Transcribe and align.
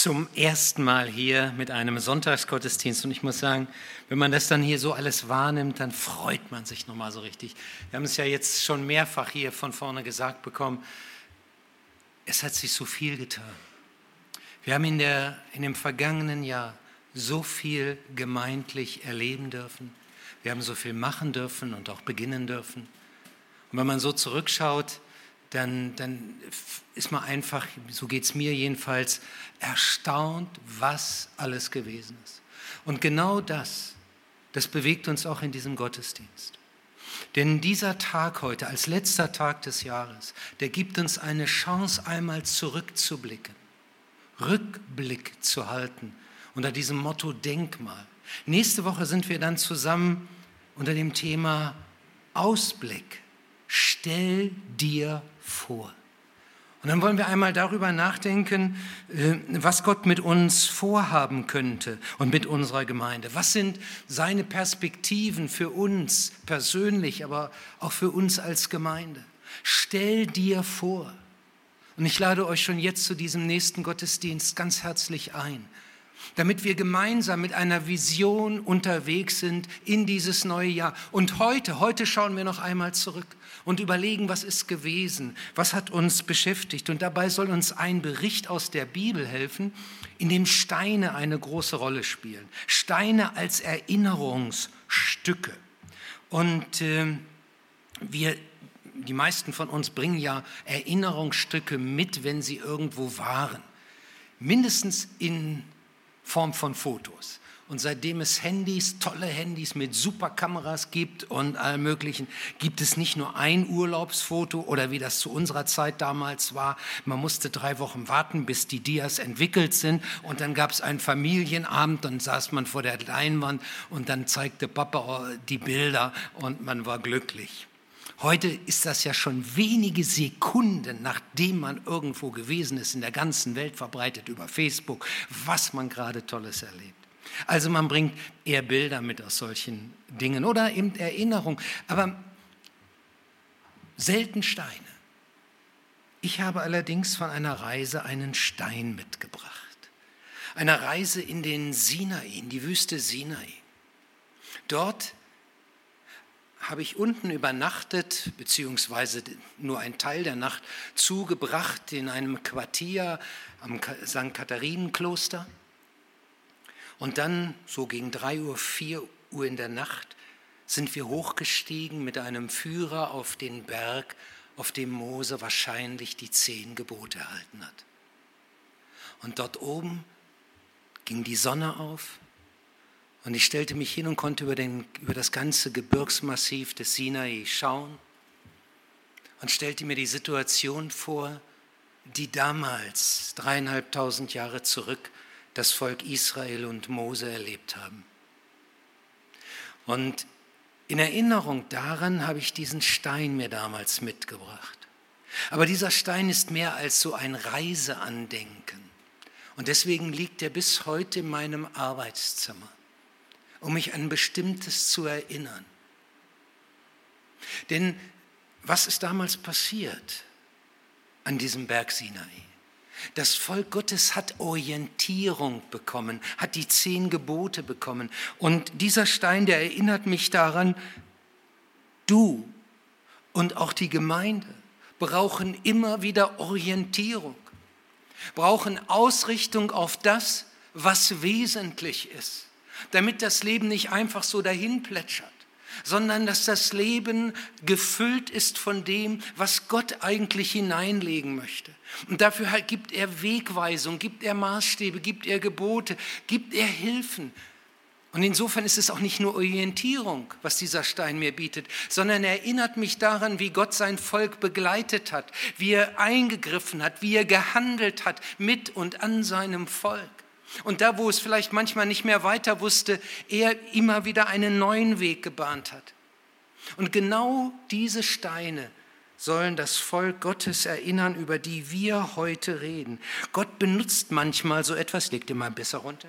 zum 0.00 0.28
ersten 0.34 0.82
Mal 0.82 1.08
hier 1.08 1.52
mit 1.58 1.70
einem 1.70 1.98
Sonntagsgottesdienst 1.98 3.04
und 3.04 3.10
ich 3.10 3.22
muss 3.22 3.38
sagen, 3.38 3.68
wenn 4.08 4.16
man 4.16 4.32
das 4.32 4.48
dann 4.48 4.62
hier 4.62 4.78
so 4.78 4.94
alles 4.94 5.28
wahrnimmt, 5.28 5.78
dann 5.78 5.92
freut 5.92 6.50
man 6.50 6.64
sich 6.64 6.86
nochmal 6.86 7.12
so 7.12 7.20
richtig. 7.20 7.54
Wir 7.90 7.98
haben 7.98 8.04
es 8.04 8.16
ja 8.16 8.24
jetzt 8.24 8.64
schon 8.64 8.86
mehrfach 8.86 9.28
hier 9.28 9.52
von 9.52 9.74
vorne 9.74 10.02
gesagt 10.02 10.40
bekommen, 10.40 10.82
es 12.24 12.42
hat 12.42 12.54
sich 12.54 12.72
so 12.72 12.86
viel 12.86 13.18
getan. 13.18 13.44
Wir 14.64 14.72
haben 14.72 14.84
in, 14.84 14.98
der, 14.98 15.36
in 15.52 15.60
dem 15.60 15.74
vergangenen 15.74 16.44
Jahr 16.44 16.72
so 17.12 17.42
viel 17.42 17.98
gemeindlich 18.16 19.04
erleben 19.04 19.50
dürfen. 19.50 19.94
Wir 20.42 20.52
haben 20.52 20.62
so 20.62 20.74
viel 20.74 20.94
machen 20.94 21.34
dürfen 21.34 21.74
und 21.74 21.90
auch 21.90 22.00
beginnen 22.00 22.46
dürfen. 22.46 22.88
Und 23.70 23.78
wenn 23.78 23.86
man 23.86 24.00
so 24.00 24.12
zurückschaut, 24.12 25.00
dann, 25.50 25.96
dann 25.96 26.34
ist 26.94 27.10
man 27.10 27.24
einfach, 27.24 27.66
so 27.90 28.06
geht 28.06 28.24
es 28.24 28.34
mir 28.34 28.54
jedenfalls, 28.54 29.20
erstaunt, 29.58 30.48
was 30.78 31.28
alles 31.36 31.70
gewesen 31.70 32.16
ist. 32.24 32.40
Und 32.84 33.00
genau 33.00 33.40
das, 33.40 33.94
das 34.52 34.68
bewegt 34.68 35.08
uns 35.08 35.26
auch 35.26 35.42
in 35.42 35.52
diesem 35.52 35.76
Gottesdienst. 35.76 36.58
Denn 37.36 37.60
dieser 37.60 37.98
Tag 37.98 38.42
heute, 38.42 38.68
als 38.68 38.86
letzter 38.86 39.32
Tag 39.32 39.62
des 39.62 39.82
Jahres, 39.82 40.34
der 40.60 40.68
gibt 40.68 40.98
uns 40.98 41.18
eine 41.18 41.44
Chance, 41.44 42.06
einmal 42.06 42.44
zurückzublicken, 42.44 43.54
Rückblick 44.40 45.42
zu 45.42 45.68
halten 45.68 46.14
unter 46.54 46.72
diesem 46.72 46.96
Motto 46.96 47.32
Denkmal. 47.32 48.06
Nächste 48.46 48.84
Woche 48.84 49.06
sind 49.06 49.28
wir 49.28 49.38
dann 49.38 49.58
zusammen 49.58 50.28
unter 50.76 50.94
dem 50.94 51.12
Thema 51.12 51.74
Ausblick. 52.34 53.20
Stell 53.66 54.50
dir 54.78 55.22
vor. 55.42 55.92
Und 56.82 56.88
dann 56.88 57.02
wollen 57.02 57.18
wir 57.18 57.26
einmal 57.26 57.52
darüber 57.52 57.92
nachdenken, 57.92 58.76
äh, 59.14 59.36
was 59.48 59.82
Gott 59.84 60.06
mit 60.06 60.18
uns 60.18 60.64
vorhaben 60.64 61.46
könnte 61.46 61.98
und 62.18 62.32
mit 62.32 62.46
unserer 62.46 62.86
Gemeinde. 62.86 63.34
Was 63.34 63.52
sind 63.52 63.78
seine 64.08 64.44
Perspektiven 64.44 65.50
für 65.50 65.68
uns 65.68 66.32
persönlich, 66.46 67.22
aber 67.22 67.50
auch 67.80 67.92
für 67.92 68.10
uns 68.10 68.38
als 68.38 68.70
Gemeinde? 68.70 69.22
Stell 69.62 70.26
dir 70.26 70.62
vor. 70.62 71.12
Und 71.98 72.06
ich 72.06 72.18
lade 72.18 72.46
euch 72.46 72.62
schon 72.62 72.78
jetzt 72.78 73.04
zu 73.04 73.14
diesem 73.14 73.46
nächsten 73.46 73.82
Gottesdienst 73.82 74.56
ganz 74.56 74.82
herzlich 74.82 75.34
ein 75.34 75.68
damit 76.36 76.64
wir 76.64 76.74
gemeinsam 76.74 77.40
mit 77.40 77.52
einer 77.52 77.86
Vision 77.86 78.60
unterwegs 78.60 79.40
sind 79.40 79.68
in 79.84 80.06
dieses 80.06 80.44
neue 80.44 80.68
Jahr. 80.68 80.94
Und 81.12 81.38
heute, 81.38 81.80
heute 81.80 82.06
schauen 82.06 82.36
wir 82.36 82.44
noch 82.44 82.58
einmal 82.58 82.94
zurück 82.94 83.26
und 83.64 83.80
überlegen, 83.80 84.28
was 84.28 84.44
ist 84.44 84.68
gewesen, 84.68 85.36
was 85.54 85.72
hat 85.74 85.90
uns 85.90 86.22
beschäftigt. 86.22 86.90
Und 86.90 87.02
dabei 87.02 87.28
soll 87.28 87.50
uns 87.50 87.72
ein 87.72 88.02
Bericht 88.02 88.48
aus 88.48 88.70
der 88.70 88.84
Bibel 88.84 89.26
helfen, 89.26 89.72
in 90.18 90.28
dem 90.28 90.46
Steine 90.46 91.14
eine 91.14 91.38
große 91.38 91.76
Rolle 91.76 92.04
spielen. 92.04 92.48
Steine 92.66 93.36
als 93.36 93.60
Erinnerungsstücke. 93.60 95.52
Und 96.28 96.80
äh, 96.80 97.16
wir 98.00 98.36
die 98.94 99.12
meisten 99.12 99.52
von 99.52 99.68
uns 99.68 99.90
bringen 99.90 100.18
ja 100.18 100.44
Erinnerungsstücke 100.64 101.78
mit, 101.78 102.24
wenn 102.24 102.42
sie 102.42 102.56
irgendwo 102.56 103.16
waren. 103.18 103.62
Mindestens 104.38 105.08
in 105.18 105.64
Form 106.22 106.52
von 106.52 106.74
Fotos. 106.74 107.39
Und 107.70 107.80
seitdem 107.80 108.20
es 108.20 108.42
Handys, 108.42 108.98
tolle 108.98 109.26
Handys 109.26 109.76
mit 109.76 109.94
super 109.94 110.28
Kameras 110.28 110.90
gibt 110.90 111.22
und 111.30 111.56
allem 111.56 111.84
Möglichen, 111.84 112.26
gibt 112.58 112.80
es 112.80 112.96
nicht 112.96 113.16
nur 113.16 113.36
ein 113.36 113.68
Urlaubsfoto 113.68 114.62
oder 114.62 114.90
wie 114.90 114.98
das 114.98 115.20
zu 115.20 115.30
unserer 115.30 115.66
Zeit 115.66 116.00
damals 116.00 116.52
war. 116.52 116.76
Man 117.04 117.20
musste 117.20 117.48
drei 117.48 117.78
Wochen 117.78 118.08
warten, 118.08 118.44
bis 118.44 118.66
die 118.66 118.80
Dias 118.80 119.20
entwickelt 119.20 119.72
sind. 119.72 120.02
Und 120.24 120.40
dann 120.40 120.52
gab 120.52 120.72
es 120.72 120.80
einen 120.80 120.98
Familienabend, 120.98 122.04
dann 122.04 122.18
saß 122.18 122.50
man 122.50 122.66
vor 122.66 122.82
der 122.82 122.98
Leinwand 122.98 123.62
und 123.88 124.08
dann 124.08 124.26
zeigte 124.26 124.66
Papa 124.66 125.28
die 125.48 125.58
Bilder 125.58 126.12
und 126.34 126.64
man 126.64 126.86
war 126.86 126.98
glücklich. 126.98 127.68
Heute 128.18 128.48
ist 128.48 128.84
das 128.84 129.04
ja 129.04 129.14
schon 129.14 129.44
wenige 129.54 130.02
Sekunden, 130.02 131.02
nachdem 131.02 131.60
man 131.60 131.80
irgendwo 131.86 132.32
gewesen 132.32 132.78
ist, 132.78 132.96
in 132.96 133.00
der 133.00 133.12
ganzen 133.12 133.54
Welt 133.54 133.76
verbreitet 133.76 134.28
über 134.28 134.48
Facebook, 134.48 135.06
was 135.46 135.72
man 135.72 135.88
gerade 135.88 136.26
Tolles 136.26 136.64
erlebt. 136.64 136.99
Also 137.46 137.70
man 137.70 137.88
bringt 137.88 138.18
eher 138.44 138.62
Bilder 138.62 139.00
mit 139.00 139.22
aus 139.22 139.38
solchen 139.38 139.94
Dingen 140.08 140.44
oder 140.44 140.72
eben 140.72 140.94
Erinnerung, 140.96 141.60
aber 141.86 142.16
selten 143.96 144.42
Steine. 144.42 144.70
Ich 146.22 146.40
habe 146.40 146.60
allerdings 146.60 147.16
von 147.16 147.30
einer 147.30 147.54
Reise 147.54 148.04
einen 148.04 148.34
Stein 148.34 148.94
mitgebracht. 148.94 149.50
Einer 150.54 150.82
Reise 150.82 151.22
in 151.22 151.42
den 151.42 151.72
Sinai, 151.72 152.26
in 152.26 152.48
die 152.48 152.62
Wüste 152.62 152.98
Sinai. 152.98 153.48
Dort 154.68 155.14
habe 156.60 156.82
ich 156.82 156.96
unten 156.96 157.30
übernachtet, 157.30 158.32
beziehungsweise 158.36 159.22
nur 159.58 159.78
einen 159.78 159.96
Teil 159.96 160.24
der 160.24 160.36
Nacht 160.36 160.62
zugebracht 160.94 161.92
in 161.92 162.08
einem 162.08 162.42
Quartier 162.42 163.18
am 163.60 163.80
St. 164.04 164.34
Katharinenkloster. 164.34 165.46
Und 167.00 167.18
dann, 167.18 167.54
so 167.66 167.86
gegen 167.86 168.12
drei 168.12 168.38
Uhr, 168.38 168.56
vier 168.56 169.02
Uhr 169.32 169.46
in 169.46 169.56
der 169.56 169.70
Nacht, 169.70 170.14
sind 170.66 170.94
wir 170.94 171.08
hochgestiegen 171.08 172.04
mit 172.04 172.18
einem 172.18 172.48
Führer 172.48 173.10
auf 173.10 173.34
den 173.34 173.64
Berg, 173.64 174.14
auf 174.56 174.70
dem 174.70 174.90
Mose 174.90 175.40
wahrscheinlich 175.40 176.16
die 176.16 176.30
zehn 176.30 176.76
Gebote 176.76 177.18
erhalten 177.18 177.66
hat. 177.66 177.84
Und 179.22 179.38
dort 179.38 179.60
oben 179.60 180.04
ging 181.06 181.24
die 181.24 181.36
Sonne 181.36 181.80
auf 181.80 182.20
und 183.24 183.34
ich 183.34 183.44
stellte 183.44 183.74
mich 183.74 183.92
hin 183.92 184.06
und 184.06 184.16
konnte 184.16 184.44
über, 184.44 184.54
den, 184.54 184.84
über 185.00 185.14
das 185.14 185.32
ganze 185.32 185.72
Gebirgsmassiv 185.72 186.74
des 186.74 186.94
Sinai 186.94 187.44
schauen 187.46 187.98
und 189.40 189.50
stellte 189.50 189.86
mir 189.86 189.96
die 189.96 190.06
Situation 190.06 190.90
vor, 190.90 191.40
die 192.04 192.30
damals, 192.30 193.34
dreieinhalbtausend 193.36 194.34
Jahre 194.34 194.62
zurück, 194.62 195.10
das 195.54 195.72
Volk 195.72 196.04
Israel 196.04 196.64
und 196.64 196.88
Mose 196.88 197.30
erlebt 197.30 197.76
haben. 197.76 198.04
Und 199.86 200.26
in 200.88 200.98
Erinnerung 200.98 201.68
daran 201.68 202.26
habe 202.26 202.38
ich 202.38 202.52
diesen 202.52 202.82
Stein 202.82 203.36
mir 203.36 203.48
damals 203.48 204.00
mitgebracht. 204.00 204.78
Aber 205.50 205.66
dieser 205.66 205.90
Stein 205.90 206.28
ist 206.28 206.50
mehr 206.50 206.74
als 206.74 207.00
so 207.00 207.14
ein 207.14 207.34
Reiseandenken. 207.34 208.80
Und 209.56 209.68
deswegen 209.68 210.12
liegt 210.12 210.42
er 210.42 210.50
bis 210.50 210.86
heute 210.86 211.20
in 211.20 211.28
meinem 211.28 211.68
Arbeitszimmer 211.74 212.68
um 213.60 213.74
mich 213.74 213.94
an 213.94 214.08
bestimmtes 214.08 214.90
zu 214.90 215.06
erinnern. 215.06 215.64
Denn 217.68 217.98
was 218.62 218.86
ist 218.86 219.02
damals 219.02 219.36
passiert 219.36 220.24
an 221.24 221.38
diesem 221.38 221.66
Berg 221.66 221.92
Sinai? 221.92 222.44
Das 223.14 223.34
Volk 223.34 223.70
Gottes 223.70 224.14
hat 224.14 224.34
Orientierung 224.38 225.62
bekommen, 225.70 226.20
hat 226.38 226.54
die 226.54 226.68
zehn 226.68 227.10
Gebote 227.10 227.62
bekommen. 227.62 228.10
Und 228.38 228.72
dieser 228.80 229.06
Stein, 229.06 229.46
der 229.46 229.62
erinnert 229.62 230.06
mich 230.06 230.30
daran, 230.30 230.74
du 232.06 232.48
und 233.32 233.56
auch 233.56 233.72
die 233.72 233.88
Gemeinde 233.88 234.46
brauchen 234.98 235.58
immer 235.62 236.02
wieder 236.02 236.40
Orientierung, 236.40 237.36
brauchen 238.34 238.78
Ausrichtung 238.88 239.70
auf 239.70 239.96
das, 239.96 240.46
was 240.74 241.22
wesentlich 241.22 242.10
ist 242.10 242.46
damit 242.90 243.22
das 243.22 243.42
Leben 243.42 243.68
nicht 243.68 243.92
einfach 243.92 244.22
so 244.22 244.42
dahin 244.42 244.82
plätschert, 244.82 245.28
sondern 245.84 246.26
dass 246.26 246.44
das 246.44 246.72
Leben 246.72 247.32
gefüllt 247.64 248.30
ist 248.30 248.58
von 248.58 248.84
dem, 248.84 249.20
was 249.36 249.68
Gott 249.68 249.98
eigentlich 250.00 250.52
hineinlegen 250.52 251.36
möchte. 251.36 251.72
Und 252.08 252.20
dafür 252.20 252.48
gibt 252.60 252.92
er 252.92 253.22
Wegweisung, 253.22 253.98
gibt 253.98 254.22
er 254.22 254.34
Maßstäbe, 254.34 255.00
gibt 255.00 255.26
er 255.26 255.38
Gebote, 255.38 255.96
gibt 256.26 256.54
er 256.54 256.66
Hilfen. 256.66 257.32
Und 258.12 258.24
insofern 258.24 258.64
ist 258.64 258.76
es 258.76 258.90
auch 258.90 258.98
nicht 258.98 259.20
nur 259.20 259.36
Orientierung, 259.36 260.34
was 260.42 260.56
dieser 260.56 260.82
Stein 260.82 261.20
mir 261.20 261.30
bietet, 261.34 261.66
sondern 261.88 262.24
er 262.24 262.40
erinnert 262.40 262.76
mich 262.76 262.98
daran, 262.98 263.38
wie 263.38 263.50
Gott 263.50 263.72
sein 263.72 263.98
Volk 263.98 264.40
begleitet 264.40 265.12
hat, 265.12 265.30
wie 265.58 265.72
er 265.72 266.00
eingegriffen 266.00 266.82
hat, 266.82 267.02
wie 267.02 267.14
er 267.14 267.24
gehandelt 267.24 268.04
hat 268.04 268.20
mit 268.38 268.70
und 268.70 269.02
an 269.02 269.22
seinem 269.22 269.68
Volk. 269.68 270.10
Und 270.64 270.80
da, 270.80 270.98
wo 270.98 271.08
es 271.08 271.18
vielleicht 271.18 271.52
manchmal 271.52 271.86
nicht 271.86 272.04
mehr 272.04 272.22
weiter 272.22 272.60
wusste, 272.60 273.00
er 273.28 273.54
immer 273.72 274.04
wieder 274.04 274.26
einen 274.26 274.58
neuen 274.58 275.00
Weg 275.00 275.22
gebahnt 275.22 275.72
hat. 275.72 275.94
Und 276.76 276.92
genau 276.92 277.52
diese 277.70 278.02
Steine 278.02 278.70
sollen 279.16 279.54
das 279.54 279.76
Volk 279.76 280.20
Gottes 280.20 280.66
erinnern, 280.66 281.14
über 281.14 281.38
die 281.38 281.70
wir 281.70 282.16
heute 282.16 282.62
reden. 282.62 282.98
Gott 283.32 283.58
benutzt 283.58 284.12
manchmal 284.12 284.64
so 284.64 284.74
etwas, 284.74 285.12
legt 285.12 285.30
ihr 285.30 285.36
mal 285.36 285.50
besser 285.50 285.78
runter, 285.78 286.08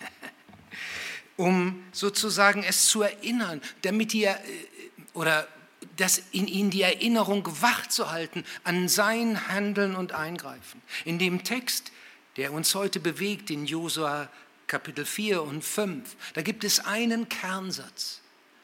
um 1.36 1.82
sozusagen 1.92 2.62
es 2.62 2.86
zu 2.86 3.02
erinnern, 3.02 3.60
damit 3.82 4.14
ihr, 4.14 4.30
äh, 4.30 4.38
oder 5.14 5.48
das 5.96 6.22
in 6.30 6.46
ihnen 6.46 6.70
die 6.70 6.82
Erinnerung 6.82 7.44
wach 7.60 7.88
zu 7.88 8.10
halten 8.10 8.44
an 8.62 8.88
sein 8.88 9.48
Handeln 9.48 9.96
und 9.96 10.12
Eingreifen. 10.12 10.80
In 11.04 11.18
dem 11.18 11.42
Text 11.42 11.90
der 12.38 12.52
uns 12.52 12.74
heute 12.74 13.00
bewegt 13.00 13.50
in 13.50 13.66
Josua 13.66 14.30
Kapitel 14.68 15.04
4 15.04 15.42
und 15.42 15.62
5, 15.62 16.16
da 16.34 16.42
gibt 16.42 16.62
es 16.64 16.80
einen 16.80 17.28
Kernsatz. 17.28 18.20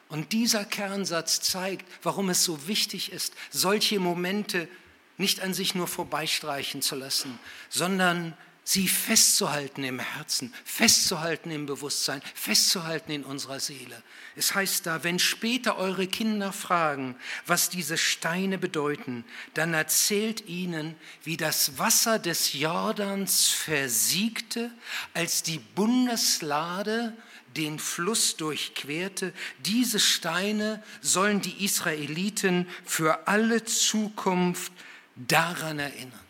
Und 0.07 0.31
dieser 0.31 0.63
Kernsatz 0.63 1.41
zeigt, 1.41 1.85
warum 2.01 2.29
es 2.29 2.43
so 2.43 2.67
wichtig 2.67 3.11
ist, 3.11 3.33
solche 3.49 3.99
Momente 3.99 4.69
nicht 5.17 5.41
an 5.41 5.53
sich 5.53 5.75
nur 5.75 5.87
vorbeistreichen 5.87 6.81
zu 6.81 6.95
lassen, 6.95 7.37
sondern 7.69 8.37
sie 8.67 8.87
festzuhalten 8.87 9.83
im 9.83 9.99
Herzen, 9.99 10.51
festzuhalten 10.65 11.51
im 11.51 11.67
Bewusstsein, 11.67 12.21
festzuhalten 12.33 13.11
in 13.11 13.23
unserer 13.23 13.59
Seele. 13.59 14.01
Es 14.35 14.55
heißt 14.55 14.87
da, 14.87 15.03
wenn 15.03 15.19
später 15.19 15.77
eure 15.77 16.07
Kinder 16.07 16.51
fragen, 16.51 17.15
was 17.45 17.69
diese 17.69 17.97
Steine 17.97 18.57
bedeuten, 18.57 19.23
dann 19.53 19.75
erzählt 19.75 20.47
ihnen, 20.47 20.95
wie 21.23 21.37
das 21.37 21.77
Wasser 21.77 22.17
des 22.17 22.53
Jordans 22.53 23.49
versiegte, 23.49 24.71
als 25.13 25.43
die 25.43 25.59
Bundeslade 25.59 27.15
den 27.55 27.77
Fluss 27.77 28.35
durchquerte. 28.35 29.31
Diese 29.59 29.99
Steine 29.99 30.83
sollen 31.01 31.39
die 31.39 31.63
Israeliten 31.63 32.67
für 32.83 33.27
alle 33.27 33.63
Zukunft 33.63 34.73
daran 35.15 35.77
erinnern. 35.77 36.24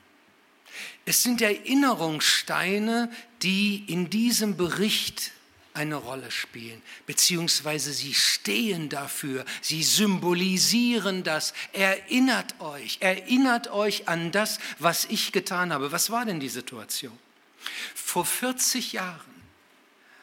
Es 1.05 1.21
sind 1.21 1.41
Erinnerungssteine, 1.41 3.11
die 3.43 3.85
in 3.87 4.09
diesem 4.09 4.57
Bericht 4.57 5.31
eine 5.75 5.95
Rolle 5.95 6.31
spielen, 6.31 6.81
beziehungsweise 7.05 7.93
sie 7.93 8.13
stehen 8.13 8.89
dafür, 8.89 9.45
sie 9.61 9.83
symbolisieren 9.83 11.23
das. 11.23 11.53
Erinnert 11.73 12.59
euch, 12.59 12.97
erinnert 13.01 13.67
euch 13.67 14.07
an 14.07 14.31
das, 14.31 14.59
was 14.79 15.05
ich 15.05 15.31
getan 15.31 15.73
habe. 15.73 15.91
Was 15.91 16.09
war 16.09 16.25
denn 16.25 16.39
die 16.39 16.49
Situation? 16.49 17.17
Vor 17.93 18.25
40 18.25 18.93
Jahren 18.93 19.35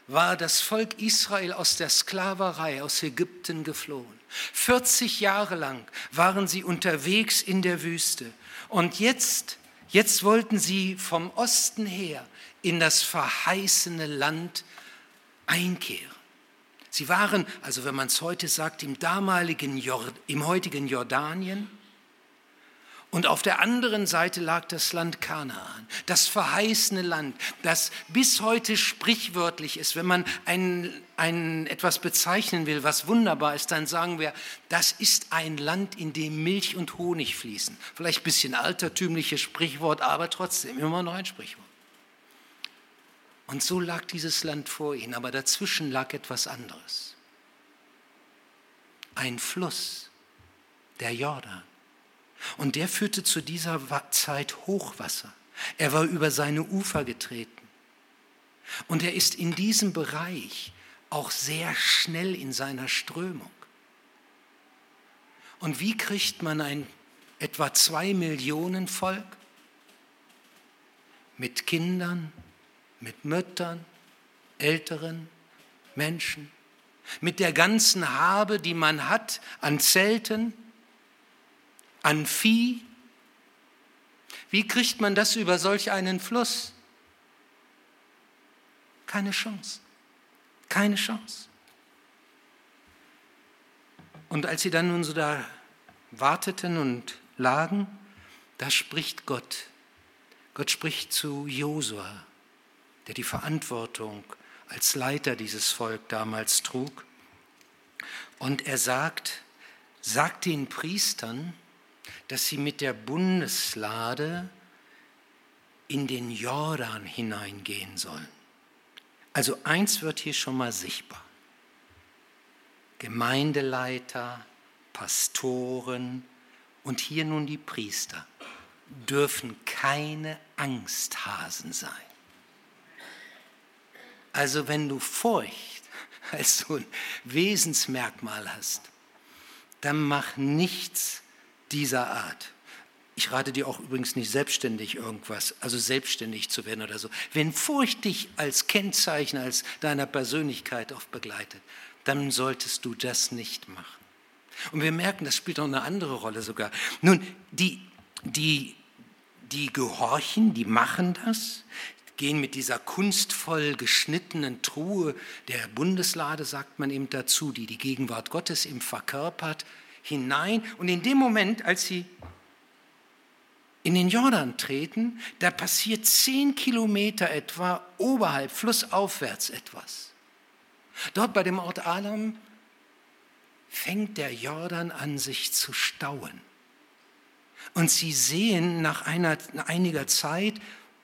war 0.09 0.37
das 0.37 0.61
Volk 0.61 1.01
Israel 1.01 1.53
aus 1.53 1.77
der 1.77 1.91
Sklaverei 1.91 2.83
aus 2.83 3.03
Ägypten 3.03 3.63
geflohen. 3.63 4.21
40 4.55 5.21
Jahre 5.21 5.55
lang 5.55 5.87
waren 6.11 6.49
sie 6.49 6.65
unterwegs 6.65 7.43
in 7.43 7.63
der 7.63 7.83
Wüste. 7.83 8.33
Und 8.69 8.99
jetzt 8.99 9.59
Jetzt 9.93 10.25
wollten 10.25 10.59
sie 10.59 10.97
vom 10.97 11.31
Osten 11.35 11.85
her 11.85 12.27
in 12.63 12.81
das 12.81 13.03
verheißene 13.03 14.07
Land 14.07 14.65
einkehren. 15.47 16.11
Sie 16.89 17.11
waren, 17.11 17.47
also 17.61 17.85
wenn 17.85 17.95
man 17.95 18.07
es 18.07 18.23
heute 18.23 18.49
sagt, 18.49 18.83
im 18.83 18.99
damaligen, 18.99 19.81
im 20.27 20.47
heutigen 20.47 20.89
Jordanien, 20.89 21.69
und 23.13 23.27
auf 23.27 23.43
der 23.43 23.61
anderen 23.61 24.07
Seite 24.07 24.41
lag 24.41 24.65
das 24.65 24.95
Land 24.95 25.21
Kanaan, 25.21 25.87
das 26.07 26.29
verheißene 26.29 27.03
Land, 27.03 27.37
das 27.63 27.93
bis 28.09 28.41
heute 28.41 28.79
sprichwörtlich 28.79 29.79
ist. 29.79 29.97
Wenn 29.97 30.07
man 30.07 30.25
ein, 30.47 30.91
ein, 31.19 31.67
etwas 31.67 31.99
bezeichnen 31.99 32.65
will, 32.65 32.85
was 32.85 33.07
wunderbar 33.07 33.55
ist, 33.55 33.71
dann 33.71 33.87
sagen 33.87 34.19
wir, 34.19 34.33
das 34.71 34.93
ist 34.93 35.27
ein 35.29 35.59
Land, 35.59 36.01
in 36.01 36.15
dem 36.15 36.43
Milch 36.43 36.75
und 36.75 36.97
Honig 36.97 37.37
fließen. 37.37 37.77
Vielleicht 37.95 38.23
ein 38.23 38.25
bisschen 38.25 38.55
altertümliches 38.55 39.43
Sprichwort, 39.43 40.01
aber 40.01 40.31
trotzdem 40.31 40.79
immer 40.79 41.03
noch 41.03 41.13
ein 41.13 41.27
Sprichwort. 41.27 41.67
Und 43.47 43.63
so 43.63 43.79
lag 43.79 44.07
dieses 44.07 44.43
Land 44.43 44.71
vor 44.71 44.95
ihnen, 44.95 45.13
aber 45.13 45.31
dazwischen 45.31 45.91
lag 45.93 46.15
etwas 46.15 46.47
anderes. 46.47 47.15
Ein 49.15 49.39
Fluss, 49.39 50.09
der 50.99 51.15
Jordan. 51.15 51.63
Und 52.57 52.77
der 52.77 52.89
führte 52.89 53.23
zu 53.23 53.41
dieser 53.41 53.81
Zeit 54.11 54.57
Hochwasser. 54.67 55.33
Er 55.79 55.93
war 55.93 56.05
über 56.05 56.31
seine 56.31 56.63
Ufer 56.63 57.05
getreten. 57.05 57.51
Und 58.89 59.03
er 59.03 59.15
ist 59.15 59.35
in 59.35 59.55
diesem 59.55 59.93
Bereich 59.93 60.73
auch 61.11 61.31
sehr 61.31 61.75
schnell 61.75 62.35
in 62.35 62.53
seiner 62.53 62.89
Strömung. 62.89 63.51
Und 65.61 65.79
wie 65.79 65.97
kriegt 65.97 66.43
man 66.43 66.61
ein 66.61 66.87
etwa 67.39 67.75
zwei 67.75 68.15
Millionen 68.15 68.89
Volk 68.89 69.25
mit 71.37 71.67
Kindern, 71.67 72.33
mit 73.01 73.25
Müttern, 73.25 73.85
älteren 74.59 75.29
Menschen, 75.95 76.51
mit 77.21 77.41
der 77.41 77.53
ganzen 77.53 78.09
Habe, 78.09 78.59
die 78.59 78.75
man 78.75 79.09
hat 79.09 79.41
an 79.61 79.81
Zelten, 79.81 80.55
an 82.03 82.27
Vieh. 82.27 82.83
Wie 84.51 84.67
kriegt 84.67 85.01
man 85.01 85.15
das 85.15 85.37
über 85.37 85.59
solch 85.59 85.91
einen 85.91 86.21
Fluss? 86.21 86.73
Keine 89.07 89.31
Chance. 89.31 89.81
Keine 90.69 90.97
Chance. 90.97 91.49
Und 94.29 94.47
als 94.47 94.63
sie 94.63 94.71
dann 94.71 94.89
nun 94.89 95.05
so 95.05 95.13
da 95.13 95.45
warteten 96.11 96.79
und 96.79 97.19
lagen, 97.37 97.87
da 98.59 98.71
spricht 98.71 99.27
Gott. 99.27 99.67
Gott 100.55 100.71
spricht 100.71 101.13
zu 101.13 101.47
Josua, 101.47 102.25
der 103.07 103.15
die 103.15 103.23
Verantwortung 103.23 104.25
als 104.69 104.95
Leiter 104.95 105.37
dieses 105.37 105.71
Volk 105.71 106.09
damals 106.09 106.63
trug. 106.63 107.05
Und 108.39 108.67
er 108.67 108.79
sagt, 108.79 109.43
sagt 110.01 110.47
den 110.47 110.67
Priestern, 110.67 111.53
dass 112.29 112.47
sie 112.47 112.59
mit 112.59 112.81
der 112.81 112.93
Bundeslade 112.93 114.49
in 115.89 116.07
den 116.07 116.31
Jordan 116.31 117.05
hineingehen 117.05 117.97
sollen. 117.97 118.29
Also 119.33 119.59
eins 119.65 120.03
wird 120.03 120.21
hier 120.21 120.35
schon 120.35 120.57
mal 120.57 120.73
sichtbar. 120.73 121.25
Gemeindeleiter, 122.99 124.45
Pastoren 124.93 126.25
und 126.85 127.01
hier 127.01 127.25
nun 127.25 127.47
die 127.47 127.59
Priester 127.59 128.27
dürfen 129.09 129.57
keine 129.65 130.39
Angsthasen 130.57 131.73
sein. 131.73 131.91
Also 134.33 134.69
wenn 134.69 134.89
du 134.89 134.99
Furcht 134.99 135.83
als 136.31 136.59
so 136.59 136.77
ein 136.77 136.87
Wesensmerkmal 137.25 138.55
hast, 138.55 138.91
dann 139.81 140.01
mach 140.01 140.37
nichts 140.37 141.22
dieser 141.73 142.11
Art. 142.11 142.53
Ich 143.15 143.31
rate 143.31 143.53
dir 143.53 143.69
auch 143.69 143.79
übrigens 143.79 144.17
nicht 144.17 144.31
selbstständig 144.31 144.97
irgendwas, 144.97 145.55
also 145.61 145.79
selbstständig 145.79 146.49
zu 146.49 146.65
werden 146.65 146.83
oder 146.83 146.99
so. 146.99 147.11
Wenn 147.33 147.53
Furcht 147.53 148.05
dich 148.05 148.29
als 148.37 148.67
Kennzeichen, 148.67 149.39
als 149.39 149.65
deiner 149.81 150.07
Persönlichkeit 150.07 150.93
oft 150.93 151.11
begleitet, 151.11 151.61
dann 152.05 152.31
solltest 152.31 152.85
du 152.85 152.95
das 152.95 153.31
nicht 153.33 153.69
machen. 153.69 154.03
Und 154.73 154.83
wir 154.83 154.93
merken, 154.93 155.25
das 155.25 155.37
spielt 155.37 155.61
auch 155.61 155.65
eine 155.65 155.83
andere 155.83 156.15
Rolle 156.15 156.43
sogar. 156.43 156.71
Nun, 157.01 157.27
die, 157.51 157.81
die, 158.23 158.75
die 159.51 159.73
gehorchen, 159.73 160.55
die 160.55 160.65
machen 160.65 161.19
das, 161.25 161.65
gehen 162.17 162.41
mit 162.41 162.55
dieser 162.55 162.79
kunstvoll 162.79 163.75
geschnittenen 163.75 164.63
Truhe 164.63 165.15
der 165.49 165.69
Bundeslade, 165.75 166.45
sagt 166.45 166.79
man 166.79 166.91
eben 166.91 167.11
dazu, 167.11 167.53
die 167.53 167.67
die 167.67 167.79
Gegenwart 167.79 168.31
Gottes 168.31 168.65
im 168.65 168.81
verkörpert, 168.81 169.65
hinein. 170.03 170.63
Und 170.79 170.89
in 170.89 171.03
dem 171.03 171.17
Moment, 171.17 171.65
als 171.65 171.87
sie 171.87 172.05
in 173.85 173.95
den 173.95 174.09
Jordan 174.09 174.57
treten, 174.57 175.21
da 175.39 175.51
passiert 175.51 176.07
zehn 176.07 176.55
Kilometer 176.55 177.31
etwa 177.31 177.85
oberhalb, 177.99 178.51
flussaufwärts 178.51 179.51
etwas. 179.51 180.13
Dort 181.15 181.33
bei 181.33 181.43
dem 181.43 181.59
Ort 181.59 181.87
Alam 181.87 182.37
fängt 183.69 184.19
der 184.19 184.33
Jordan 184.33 184.91
an, 184.91 185.19
sich 185.19 185.53
zu 185.53 185.73
stauen. 185.73 186.41
Und 187.75 187.91
sie 187.91 188.13
sehen 188.13 188.83
nach 188.83 189.07
einer, 189.07 189.39
einiger 189.67 190.07
Zeit, 190.07 190.55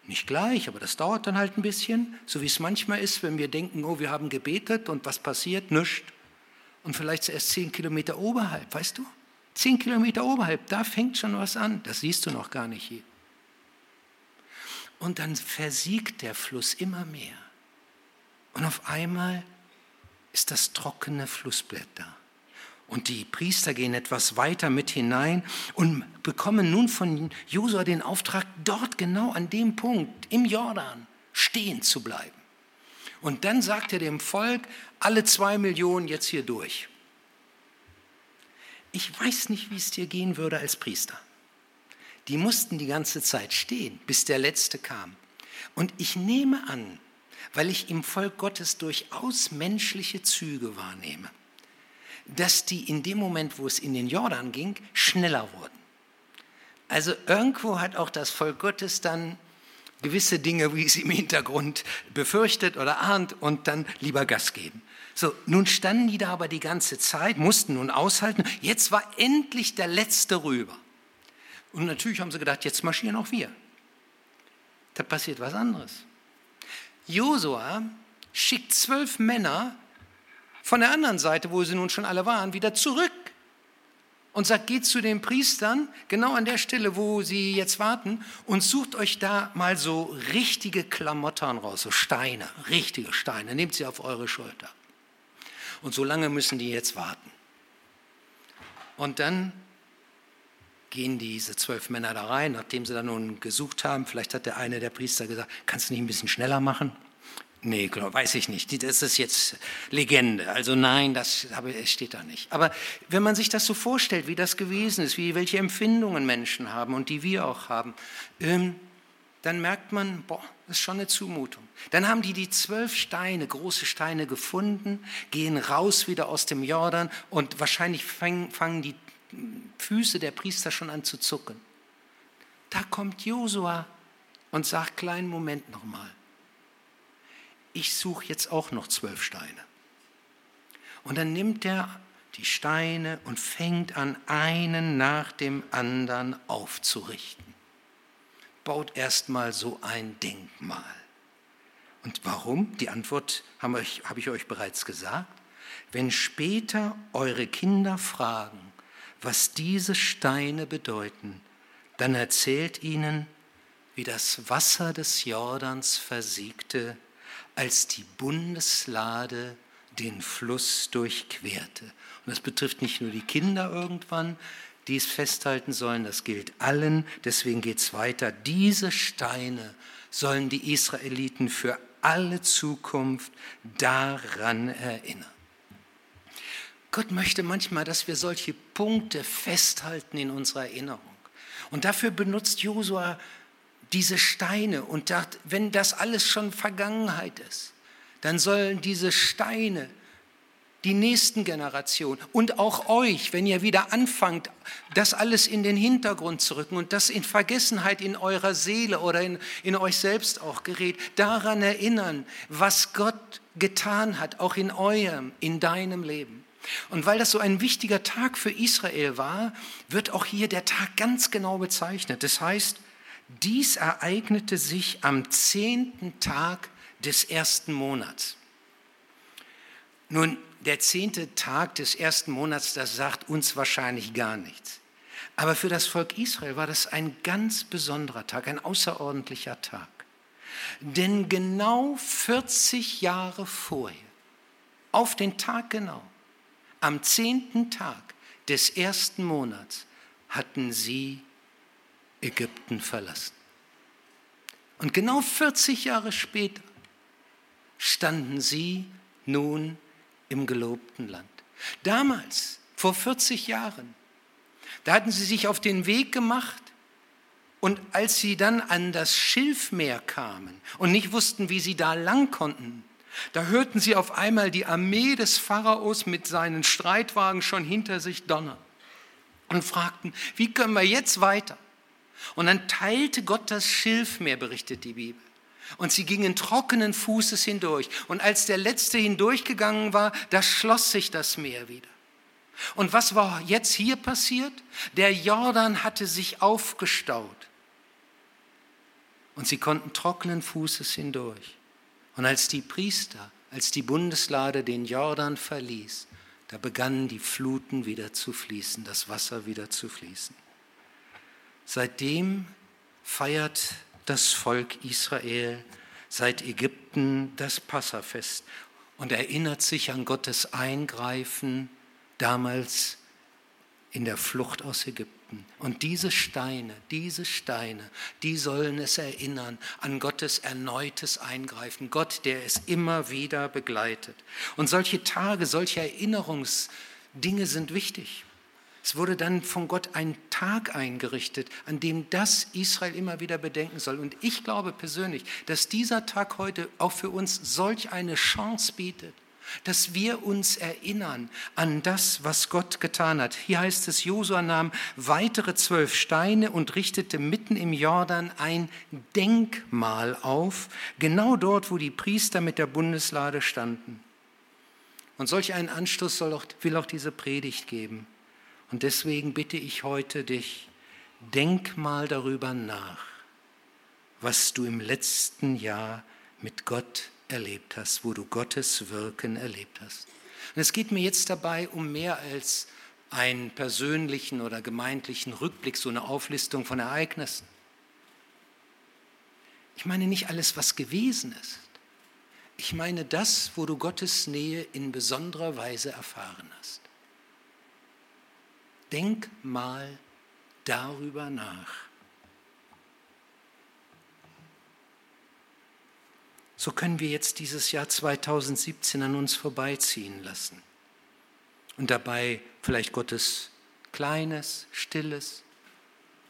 nicht 0.07 0.27
gleich, 0.27 0.69
aber 0.69 0.81
das 0.81 0.97
dauert 0.97 1.27
dann 1.27 1.37
halt 1.37 1.59
ein 1.59 1.63
bisschen, 1.63 2.19
so 2.27 2.41
wie 2.41 2.47
es 2.47 2.61
manchmal 2.61 3.01
ist, 3.01 3.23
wenn 3.23 3.39
wir 3.39 3.49
denken, 3.49 3.85
oh, 3.85 3.99
wir 3.99 4.11
haben 4.11 4.29
gebetet 4.29 4.89
und 4.89 5.05
was 5.05 5.19
passiert? 5.19 5.71
Nichts 5.71 6.03
und 6.89 6.95
vielleicht 6.95 7.29
erst 7.29 7.51
zehn 7.51 7.71
Kilometer 7.71 8.17
oberhalb, 8.17 8.75
weißt 8.75 8.97
du? 8.97 9.05
Zehn 9.53 9.79
Kilometer 9.79 10.25
oberhalb, 10.25 10.67
da 10.69 10.85
fängt 10.85 11.19
schon 11.19 11.37
was 11.37 11.55
an. 11.55 11.83
Das 11.83 12.01
siehst 12.01 12.25
du 12.25 12.31
noch 12.31 12.49
gar 12.49 12.67
nicht 12.67 12.83
hier. 12.83 13.03
Und 14.99 15.19
dann 15.19 15.37
versiegt 15.37 16.23
der 16.23 16.35
Fluss 16.35 16.73
immer 16.73 17.05
mehr. 17.05 17.37
Und 18.55 18.65
auf 18.65 18.89
einmal 18.89 19.43
ist 20.33 20.51
das 20.51 20.73
trockene 20.73 21.27
Flussbett 21.27 21.87
da. 21.97 22.17
Und 22.87 23.09
die 23.09 23.27
Priester 23.27 23.75
gehen 23.75 23.93
etwas 23.93 24.39
weiter 24.39 24.71
mit 24.71 24.89
hinein 24.89 25.43
und 25.75 26.07
bekommen 26.23 26.71
nun 26.71 26.89
von 26.89 27.29
Josua 27.49 27.85
den 27.85 28.01
Auftrag, 28.01 28.47
dort 28.65 28.97
genau 28.97 29.33
an 29.33 29.51
dem 29.51 29.77
Punkt 29.77 30.33
im 30.33 30.47
Jordan 30.47 31.07
stehen 31.35 31.83
zu 31.83 32.03
bleiben. 32.03 32.39
Und 33.21 33.45
dann 33.45 33.63
sagt 33.63 33.93
er 33.93 33.99
dem 33.99 34.21
Volk, 34.21 34.63
alle 35.01 35.25
zwei 35.25 35.59
Millionen 35.59 36.09
jetzt 36.09 36.27
hier 36.27 36.43
durch. 36.43 36.89
Ich 38.93 39.19
weiß 39.19 39.49
nicht, 39.49 39.71
wie 39.71 39.77
es 39.77 39.91
dir 39.91 40.07
gehen 40.07 40.37
würde 40.37 40.59
als 40.59 40.77
Priester. 40.77 41.19
Die 42.29 42.37
mussten 42.37 42.79
die 42.79 42.87
ganze 42.87 43.23
Zeit 43.23 43.53
stehen, 43.53 43.99
bis 44.07 44.25
der 44.25 44.39
Letzte 44.39 44.79
kam. 44.79 45.17
Und 45.75 45.93
ich 45.99 46.17
nehme 46.17 46.69
an, 46.69 46.99
weil 47.55 47.71
ich 47.71 47.91
im 47.91 48.03
Volk 48.03 48.37
Gottes 48.39 48.79
durchaus 48.79 49.51
menschliche 49.51 50.23
Züge 50.23 50.77
wahrnehme, 50.77 51.31
dass 52.27 52.65
die 52.65 52.89
in 52.89 53.03
dem 53.03 53.19
Moment, 53.19 53.59
wo 53.59 53.67
es 53.67 53.79
in 53.79 53.95
den 53.95 54.09
Jordan 54.09 54.53
ging, 54.53 54.77
schneller 54.93 55.49
wurden. 55.55 55.79
Also 56.89 57.15
irgendwo 57.27 57.81
hat 57.81 57.97
auch 57.97 58.11
das 58.11 58.31
Volk 58.31 58.59
Gottes 58.59 59.01
dann 59.01 59.39
gewisse 60.03 60.39
Dinge, 60.39 60.75
wie 60.75 60.85
es 60.85 60.97
im 60.97 61.11
Hintergrund 61.11 61.85
befürchtet 62.15 62.77
oder 62.77 63.01
ahnt 63.01 63.37
und 63.41 63.67
dann 63.69 63.87
lieber 64.01 64.27
Gas 64.27 64.53
geben. 64.53 64.83
So, 65.15 65.35
nun 65.47 65.67
standen 65.67 66.09
die 66.09 66.19
da 66.19 66.29
aber 66.29 66.47
die 66.47 66.61
ganze 66.61 66.99
Zeit, 66.99 67.39
mussten 67.39 67.75
nun 67.75 67.91
aushalten. 67.91 68.45
Jetzt 68.61 68.93
war 68.93 69.03
endlich 69.17 69.75
der 69.75 69.89
Letzte 69.89 70.45
rüber. 70.45 70.77
Und 71.73 71.87
natürlich 71.87 72.21
haben 72.21 72.31
sie 72.31 72.39
gedacht, 72.39 72.65
jetzt 72.65 72.85
marschieren 72.85 73.17
auch 73.17 73.31
wir. 73.33 73.51
Da 74.95 75.03
passiert 75.03 75.41
was 75.41 75.55
anderes. 75.55 76.05
Josua 77.07 77.83
schickt 78.33 78.73
zwölf 78.73 79.19
Männer 79.19 79.75
von 80.63 80.81
der 80.81 80.93
anderen 80.93 81.19
Seite, 81.19 81.51
wo 81.51 81.65
sie 81.65 81.75
nun 81.75 81.91
schon 81.91 82.05
alle 82.05 82.27
waren, 82.27 82.53
wieder 82.53 82.75
zurück 82.75 83.13
und 84.39 84.47
sagt, 84.47 84.69
geht 84.69 84.87
zu 84.87 85.01
den 85.01 85.21
Priestern, 85.21 85.89
genau 86.07 86.37
an 86.37 86.45
der 86.45 86.59
Stelle, 86.59 86.95
wo 86.95 87.23
sie 87.23 87.57
jetzt 87.57 87.81
warten, 87.81 88.25
und 88.47 88.63
sucht 88.63 88.95
euch 88.95 89.19
da 89.19 89.51
mal 89.55 89.77
so 89.77 90.17
richtige 90.33 90.85
Klamottern 90.85 91.59
raus, 91.59 91.83
so 91.83 91.91
Steine, 91.91 92.49
richtige 92.71 93.13
Steine, 93.13 93.57
nehmt 93.57 93.75
sie 93.75 93.85
auf 93.85 93.99
eure 93.99 94.29
Schulter. 94.29 94.69
Und 95.83 95.93
so 95.93 96.05
lange 96.05 96.29
müssen 96.29 96.57
die 96.57 96.71
jetzt 96.71 96.95
warten. 96.95 97.33
Und 98.97 99.19
dann 99.19 99.53
gehen 100.91 101.19
diese 101.19 101.57
zwölf 101.57 101.91
Männer 101.91 102.15
da 102.15 102.27
rein, 102.27 102.53
nachdem 102.53 102.87
sie 102.87 102.95
da 102.95 103.03
nun 103.03 103.41
gesucht 103.41 103.83
haben. 103.83 104.07
Vielleicht 104.07 104.35
hat 104.35 104.47
der 104.47 104.57
eine 104.57 104.79
der 104.79 104.91
Priester 104.91 105.27
gesagt, 105.27 105.51
kannst 105.67 105.91
du 105.91 105.95
nicht 105.95 106.03
ein 106.05 106.07
bisschen 106.07 106.29
schneller 106.29 106.61
machen? 106.61 106.93
Nee, 107.63 107.91
weiß 107.93 108.37
ich 108.37 108.49
nicht. 108.49 108.83
Das 108.85 109.03
ist 109.03 109.19
jetzt 109.19 109.57
Legende. 109.91 110.51
Also 110.53 110.77
nein, 110.77 111.13
das 111.13 111.49
steht 111.87 112.15
da 112.15 112.23
nicht. 112.23 112.53
Aber 112.53 112.71
wenn 113.09 113.23
man 113.23 113.35
sich 113.35 113.49
das 113.49 113.67
so 113.67 113.75
vorstellt, 113.75 114.29
wie 114.29 114.37
das 114.37 114.57
gewesen 114.57 115.05
ist, 115.05 115.17
wie 115.17 115.35
welche 115.35 115.59
Empfindungen 115.59 116.25
Menschen 116.25 116.73
haben 116.73 116.95
und 116.95 117.09
die 117.09 117.25
wir 117.25 117.45
auch 117.47 117.69
haben, 117.69 117.95
ähm, 118.39 118.77
dann 119.43 119.61
merkt 119.61 119.93
man, 119.93 120.23
boah, 120.23 120.43
das 120.67 120.77
ist 120.77 120.83
schon 120.83 120.99
eine 120.99 121.09
Zumutung. 121.09 121.63
Dann 121.91 122.07
haben 122.07 122.23
die 122.23 122.33
die 122.33 122.49
zwölf 122.49 122.95
Steine, 122.95 123.47
große 123.47 123.87
Steine 123.87 124.27
gefunden, 124.27 125.05
gehen 125.31 125.57
raus 125.57 126.07
wieder 126.07 126.29
aus 126.29 126.47
dem 126.47 126.63
Jordan 126.63 127.11
und 127.31 127.59
wahrscheinlich 127.59 128.05
fangen, 128.05 128.51
fangen 128.53 128.83
die 128.83 128.95
Füße 129.79 130.21
der 130.21 130.31
Priester 130.31 130.71
schon 130.71 130.91
an 130.91 131.03
zu 131.03 131.19
zucken. 131.19 131.61
Da 132.71 132.83
kommt 132.85 133.25
Josua 133.25 133.87
und 134.51 134.67
sagt, 134.67 134.97
kleinen 134.97 135.29
Moment 135.29 135.71
nochmal 135.71 136.11
ich 137.73 137.95
suche 137.95 138.27
jetzt 138.27 138.51
auch 138.51 138.71
noch 138.71 138.89
zwölf 138.89 139.23
Steine. 139.23 139.65
Und 141.05 141.17
dann 141.17 141.33
nimmt 141.33 141.65
er 141.65 142.01
die 142.35 142.45
Steine 142.45 143.19
und 143.25 143.39
fängt 143.41 143.97
an, 143.97 144.17
einen 144.27 144.97
nach 144.97 145.33
dem 145.33 145.63
anderen 145.71 146.37
aufzurichten. 146.49 147.45
Baut 148.65 148.97
erstmal 148.97 149.53
so 149.53 149.79
ein 149.83 150.19
Denkmal. 150.21 150.85
Und 152.05 152.21
warum? 152.25 152.77
Die 152.79 152.91
Antwort 152.91 153.43
habe 153.59 153.81
ich, 153.81 154.29
euch 154.29 154.47
bereits 154.47 154.85
gesagt. 154.85 155.33
Wenn 155.91 156.11
später 156.11 156.97
eure 157.13 157.47
Kinder 157.47 157.99
fragen, 157.99 158.73
was 159.21 159.53
diese 159.53 159.95
Steine 159.95 160.67
bedeuten, 160.67 161.41
dann 161.97 162.15
erzählt 162.15 162.83
ihnen, 162.83 163.27
wie 163.95 164.05
das 164.05 164.49
Wasser 164.49 164.93
des 164.93 165.25
Jordans 165.25 165.97
versiegte 165.97 166.97
als 167.55 167.87
die 167.89 168.05
Bundeslade 168.17 169.57
den 169.99 170.23
Fluss 170.23 170.91
durchquerte. 170.91 171.85
Und 171.85 172.31
das 172.31 172.41
betrifft 172.41 172.83
nicht 172.83 173.01
nur 173.01 173.11
die 173.11 173.23
Kinder 173.23 173.71
irgendwann, 173.71 174.37
die 174.87 174.97
es 174.97 175.07
festhalten 175.07 175.73
sollen, 175.73 176.05
das 176.05 176.25
gilt 176.25 176.53
allen. 176.59 177.05
Deswegen 177.25 177.61
geht 177.61 177.79
es 177.79 177.93
weiter. 177.93 178.33
Diese 178.33 178.91
Steine 178.91 179.75
sollen 180.11 180.49
die 180.49 180.73
Israeliten 180.73 181.49
für 181.49 181.79
alle 182.01 182.41
Zukunft 182.41 183.33
daran 183.77 184.69
erinnern. 184.69 185.31
Gott 186.91 187.11
möchte 187.11 187.43
manchmal, 187.43 187.85
dass 187.85 188.09
wir 188.09 188.17
solche 188.17 188.55
Punkte 188.55 189.23
festhalten 189.23 190.17
in 190.17 190.31
unserer 190.31 190.63
Erinnerung. 190.63 191.01
Und 191.71 191.85
dafür 191.85 192.11
benutzt 192.11 192.63
Josua 192.63 193.21
diese 193.93 194.19
Steine 194.19 194.83
und 194.85 195.11
dachte, 195.11 195.39
wenn 195.45 195.73
das 195.73 195.95
alles 195.95 196.27
schon 196.27 196.53
Vergangenheit 196.53 197.39
ist, 197.41 197.73
dann 198.21 198.39
sollen 198.39 198.81
diese 198.81 199.13
Steine 199.13 199.89
die 200.85 200.95
nächsten 200.95 201.45
Generationen 201.45 202.21
und 202.33 202.59
auch 202.59 202.89
euch, 202.89 203.33
wenn 203.33 203.47
ihr 203.47 203.63
wieder 203.63 203.93
anfangt, 203.93 204.51
das 204.95 205.13
alles 205.13 205.49
in 205.49 205.63
den 205.65 205.77
Hintergrund 205.77 206.41
zu 206.41 206.57
rücken 206.57 206.77
und 206.77 206.93
das 206.93 207.11
in 207.11 207.25
Vergessenheit 207.25 208.01
in 208.01 208.17
eurer 208.17 208.55
Seele 208.55 209.01
oder 209.01 209.21
in, 209.21 209.39
in 209.65 209.75
euch 209.75 209.97
selbst 209.97 210.41
auch 210.41 210.63
gerät, 210.63 210.97
daran 211.17 211.63
erinnern, 211.63 212.25
was 212.49 212.93
Gott 212.93 213.41
getan 213.59 214.21
hat, 214.21 214.39
auch 214.39 214.57
in 214.57 214.71
eurem, 214.71 215.33
in 215.41 215.59
deinem 215.59 216.05
Leben. 216.05 216.45
Und 216.91 217.07
weil 217.07 217.19
das 217.19 217.33
so 217.33 217.39
ein 217.39 217.61
wichtiger 217.61 218.03
Tag 218.03 218.39
für 218.39 218.51
Israel 218.51 219.17
war, 219.17 219.53
wird 219.89 220.11
auch 220.11 220.27
hier 220.27 220.49
der 220.49 220.65
Tag 220.65 220.97
ganz 220.97 221.31
genau 221.31 221.59
bezeichnet. 221.59 222.23
Das 222.23 222.41
heißt, 222.41 222.79
dies 223.29 223.77
ereignete 223.77 224.57
sich 224.57 224.99
am 225.03 225.31
zehnten 225.31 226.19
Tag 226.21 226.69
des 227.01 227.25
ersten 227.25 227.73
Monats. 227.73 228.37
Nun, 230.09 230.39
der 230.61 230.81
zehnte 230.81 231.35
Tag 231.35 231.75
des 231.77 231.95
ersten 231.95 232.33
Monats, 232.33 232.75
das 232.75 232.97
sagt 232.97 233.29
uns 233.29 233.55
wahrscheinlich 233.57 234.15
gar 234.15 234.37
nichts. 234.37 234.81
Aber 235.37 235.55
für 235.55 235.69
das 235.69 235.87
Volk 235.87 236.19
Israel 236.19 236.57
war 236.57 236.67
das 236.67 236.87
ein 236.87 237.17
ganz 237.23 237.65
besonderer 237.65 238.27
Tag, 238.27 238.49
ein 238.49 238.59
außerordentlicher 238.59 239.61
Tag. 239.61 239.89
Denn 240.81 241.29
genau 241.29 241.97
40 241.97 243.03
Jahre 243.03 243.47
vorher, 243.47 243.97
auf 244.91 245.15
den 245.15 245.37
Tag 245.37 245.71
genau, 245.71 246.03
am 246.81 247.03
zehnten 247.03 247.71
Tag 247.71 248.15
des 248.49 248.71
ersten 248.71 249.23
Monats, 249.23 249.87
hatten 250.29 250.73
sie 250.73 251.21
Ägypten 252.21 252.81
verlassen. 252.81 253.35
Und 254.79 254.95
genau 254.95 255.21
40 255.21 255.85
Jahre 255.85 256.13
später 256.13 256.63
standen 257.79 258.41
sie 258.41 258.87
nun 259.27 259.77
im 260.29 260.47
gelobten 260.47 261.09
Land. 261.09 261.29
Damals, 261.83 262.61
vor 262.77 262.95
40 262.95 263.49
Jahren, 263.49 263.95
da 264.85 264.93
hatten 264.93 265.11
sie 265.11 265.25
sich 265.25 265.49
auf 265.49 265.61
den 265.61 265.87
Weg 265.87 266.13
gemacht 266.13 266.63
und 267.61 267.81
als 267.93 268.19
sie 268.19 268.37
dann 268.37 268.61
an 268.61 268.93
das 268.93 269.17
Schilfmeer 269.17 270.01
kamen 270.01 270.61
und 270.79 270.93
nicht 270.93 271.13
wussten, 271.13 271.49
wie 271.49 271.61
sie 271.61 271.75
da 271.75 271.95
lang 271.95 272.31
konnten, 272.31 272.85
da 273.33 273.47
hörten 273.47 273.81
sie 273.81 273.97
auf 273.97 274.17
einmal 274.17 274.51
die 274.51 274.67
Armee 274.67 275.17
des 275.17 275.39
Pharaos 275.39 276.07
mit 276.07 276.27
seinen 276.27 276.63
Streitwagen 276.63 277.43
schon 277.43 277.65
hinter 277.65 277.99
sich 277.99 278.27
donnern 278.27 278.59
und 279.49 279.65
fragten, 279.65 280.15
wie 280.37 280.53
können 280.53 280.75
wir 280.75 280.85
jetzt 280.85 281.21
weiter? 281.21 281.59
Und 282.35 282.47
dann 282.47 282.67
teilte 282.69 283.23
Gott 283.23 283.51
das 283.51 283.67
Schilfmeer, 283.67 284.37
berichtet 284.37 284.85
die 284.85 284.95
Bibel. 284.95 285.23
Und 285.77 285.93
sie 285.93 286.05
gingen 286.05 286.35
trockenen 286.35 286.95
Fußes 286.95 287.45
hindurch. 287.45 287.89
Und 288.09 288.23
als 288.23 288.47
der 288.47 288.57
letzte 288.57 288.99
hindurchgegangen 288.99 289.93
war, 289.93 290.13
da 290.31 290.43
schloss 290.43 290.91
sich 290.91 291.11
das 291.11 291.37
Meer 291.37 291.69
wieder. 291.69 291.89
Und 292.75 292.93
was 292.93 293.15
war 293.15 293.41
jetzt 293.43 293.73
hier 293.75 293.97
passiert? 293.97 294.53
Der 294.97 295.13
Jordan 295.13 295.85
hatte 295.85 296.07
sich 296.07 296.43
aufgestaut. 296.43 297.49
Und 299.35 299.47
sie 299.47 299.59
konnten 299.59 299.93
trockenen 299.93 300.43
Fußes 300.43 300.93
hindurch. 300.93 301.57
Und 302.17 302.27
als 302.27 302.49
die 302.49 302.63
Priester, 302.63 303.31
als 303.53 303.71
die 303.71 303.83
Bundeslade 303.83 304.65
den 304.65 304.85
Jordan 304.85 305.37
verließ, 305.37 306.09
da 306.49 306.59
begannen 306.59 307.09
die 307.09 307.19
Fluten 307.19 307.85
wieder 307.85 308.13
zu 308.13 308.33
fließen, 308.33 308.83
das 308.83 309.09
Wasser 309.09 309.47
wieder 309.47 309.71
zu 309.71 309.89
fließen. 309.89 310.35
Seitdem 311.71 312.47
feiert 313.05 313.75
das 314.07 314.33
Volk 314.33 314.83
Israel 314.87 315.63
seit 316.09 316.41
Ägypten 316.41 317.37
das 317.37 317.61
Passafest 317.61 318.43
und 318.97 319.13
erinnert 319.13 319.61
sich 319.61 319.91
an 319.91 320.07
Gottes 320.07 320.55
Eingreifen 320.55 321.69
damals 322.17 322.97
in 323.91 324.07
der 324.07 324.17
Flucht 324.17 324.63
aus 324.63 324.87
Ägypten. 324.87 325.45
Und 325.59 325.83
diese 325.83 326.11
Steine, 326.11 326.73
diese 326.91 327.27
Steine, 327.27 327.91
die 328.23 328.39
sollen 328.39 328.79
es 328.79 328.97
erinnern 328.97 329.59
an 329.83 330.01
Gottes 330.01 330.39
erneutes 330.39 331.19
Eingreifen, 331.19 331.91
Gott, 331.91 332.23
der 332.25 332.47
es 332.47 332.63
immer 332.65 333.11
wieder 333.11 333.47
begleitet. 333.51 334.17
Und 334.57 334.71
solche 334.71 335.05
Tage, 335.05 335.45
solche 335.45 335.81
Erinnerungsdinge 335.81 337.45
sind 337.45 337.75
wichtig 337.75 338.25
Es 338.89 338.97
wurde 338.97 339.17
dann 339.17 339.43
von 339.43 339.69
Gott 339.69 339.91
ein 339.93 340.17
Tag 340.31 340.75
eingerichtet, 340.75 341.51
an 341.67 341.79
dem 341.79 342.09
das 342.09 342.47
Israel 342.55 342.95
immer 342.95 343.21
wieder 343.21 343.37
bedenken 343.37 343.81
soll. 343.81 343.99
Und 343.99 344.17
ich 344.23 344.45
glaube 344.45 344.73
persönlich, 344.73 345.25
dass 345.45 345.69
dieser 345.69 346.07
Tag 346.07 346.39
heute 346.39 346.71
auch 346.79 346.93
für 346.93 347.11
uns 347.11 347.39
solch 347.55 347.93
eine 347.93 348.15
Chance 348.15 348.73
bietet, 348.73 349.13
dass 349.65 349.93
wir 349.93 350.25
uns 350.25 350.57
erinnern 350.57 351.29
an 351.55 351.83
das, 351.83 352.25
was 352.25 352.49
Gott 352.49 352.81
getan 352.81 353.21
hat. 353.21 353.35
Hier 353.35 353.61
heißt 353.61 353.89
es, 353.89 354.05
Josua 354.05 354.41
nahm 354.41 354.73
weitere 354.97 355.55
zwölf 355.55 355.95
Steine 355.95 356.51
und 356.51 356.75
richtete 356.75 357.19
mitten 357.19 357.57
im 357.57 357.75
Jordan 357.75 358.31
ein 358.39 358.71
Denkmal 359.15 360.17
auf, 360.23 360.71
genau 360.99 361.37
dort, 361.37 361.71
wo 361.71 361.77
die 361.77 361.91
Priester 361.91 362.41
mit 362.41 362.57
der 362.57 362.67
Bundeslade 362.67 363.43
standen. 363.43 364.03
Und 365.19 365.27
solch 365.27 365.53
einen 365.53 365.69
Anstoß 365.69 366.23
auch, 366.23 366.47
will 366.63 366.75
auch 366.75 366.87
diese 366.87 367.13
Predigt 367.13 367.67
geben. 367.67 368.07
Und 368.71 368.83
deswegen 368.83 369.35
bitte 369.35 369.57
ich 369.57 369.83
heute 369.83 370.25
dich, 370.25 370.69
denk 371.21 371.77
mal 371.77 372.07
darüber 372.07 372.55
nach, 372.55 373.05
was 374.21 374.53
du 374.53 374.65
im 374.65 374.81
letzten 374.81 375.57
Jahr 375.57 376.05
mit 376.41 376.65
Gott 376.65 377.11
erlebt 377.29 377.77
hast, 377.77 378.05
wo 378.05 378.13
du 378.13 378.25
Gottes 378.25 378.91
Wirken 378.91 379.37
erlebt 379.37 379.81
hast. 379.81 380.07
Und 380.55 380.61
es 380.61 380.73
geht 380.73 380.93
mir 380.93 381.01
jetzt 381.01 381.31
dabei 381.31 381.69
um 381.69 381.93
mehr 381.93 382.19
als 382.19 382.69
einen 383.11 383.51
persönlichen 383.51 384.41
oder 384.41 384.61
gemeindlichen 384.61 385.33
Rückblick, 385.33 385.77
so 385.77 385.89
eine 385.89 386.03
Auflistung 386.03 386.65
von 386.65 386.79
Ereignissen. 386.79 387.47
Ich 389.77 389.87
meine 389.87 390.07
nicht 390.07 390.29
alles, 390.29 390.57
was 390.57 390.77
gewesen 390.77 391.35
ist. 391.41 391.61
Ich 392.57 392.73
meine 392.73 393.05
das, 393.05 393.53
wo 393.55 393.65
du 393.65 393.79
Gottes 393.79 394.27
Nähe 394.27 394.67
in 394.73 394.91
besonderer 394.91 395.57
Weise 395.57 395.93
erfahren 395.93 396.51
hast. 396.59 396.81
Denk 398.91 399.29
mal 399.43 399.99
darüber 400.65 401.31
nach. 401.31 401.89
so 406.59 406.73
können 406.73 406.99
wir 406.99 407.09
jetzt 407.09 407.39
dieses 407.39 407.71
Jahr 407.71 407.89
2017 407.89 409.01
an 409.03 409.15
uns 409.15 409.37
vorbeiziehen 409.37 410.25
lassen 410.25 410.61
und 411.77 411.89
dabei 411.89 412.41
vielleicht 412.63 412.93
Gottes 412.93 413.51
kleines, 413.93 414.67
stilles, 414.73 415.45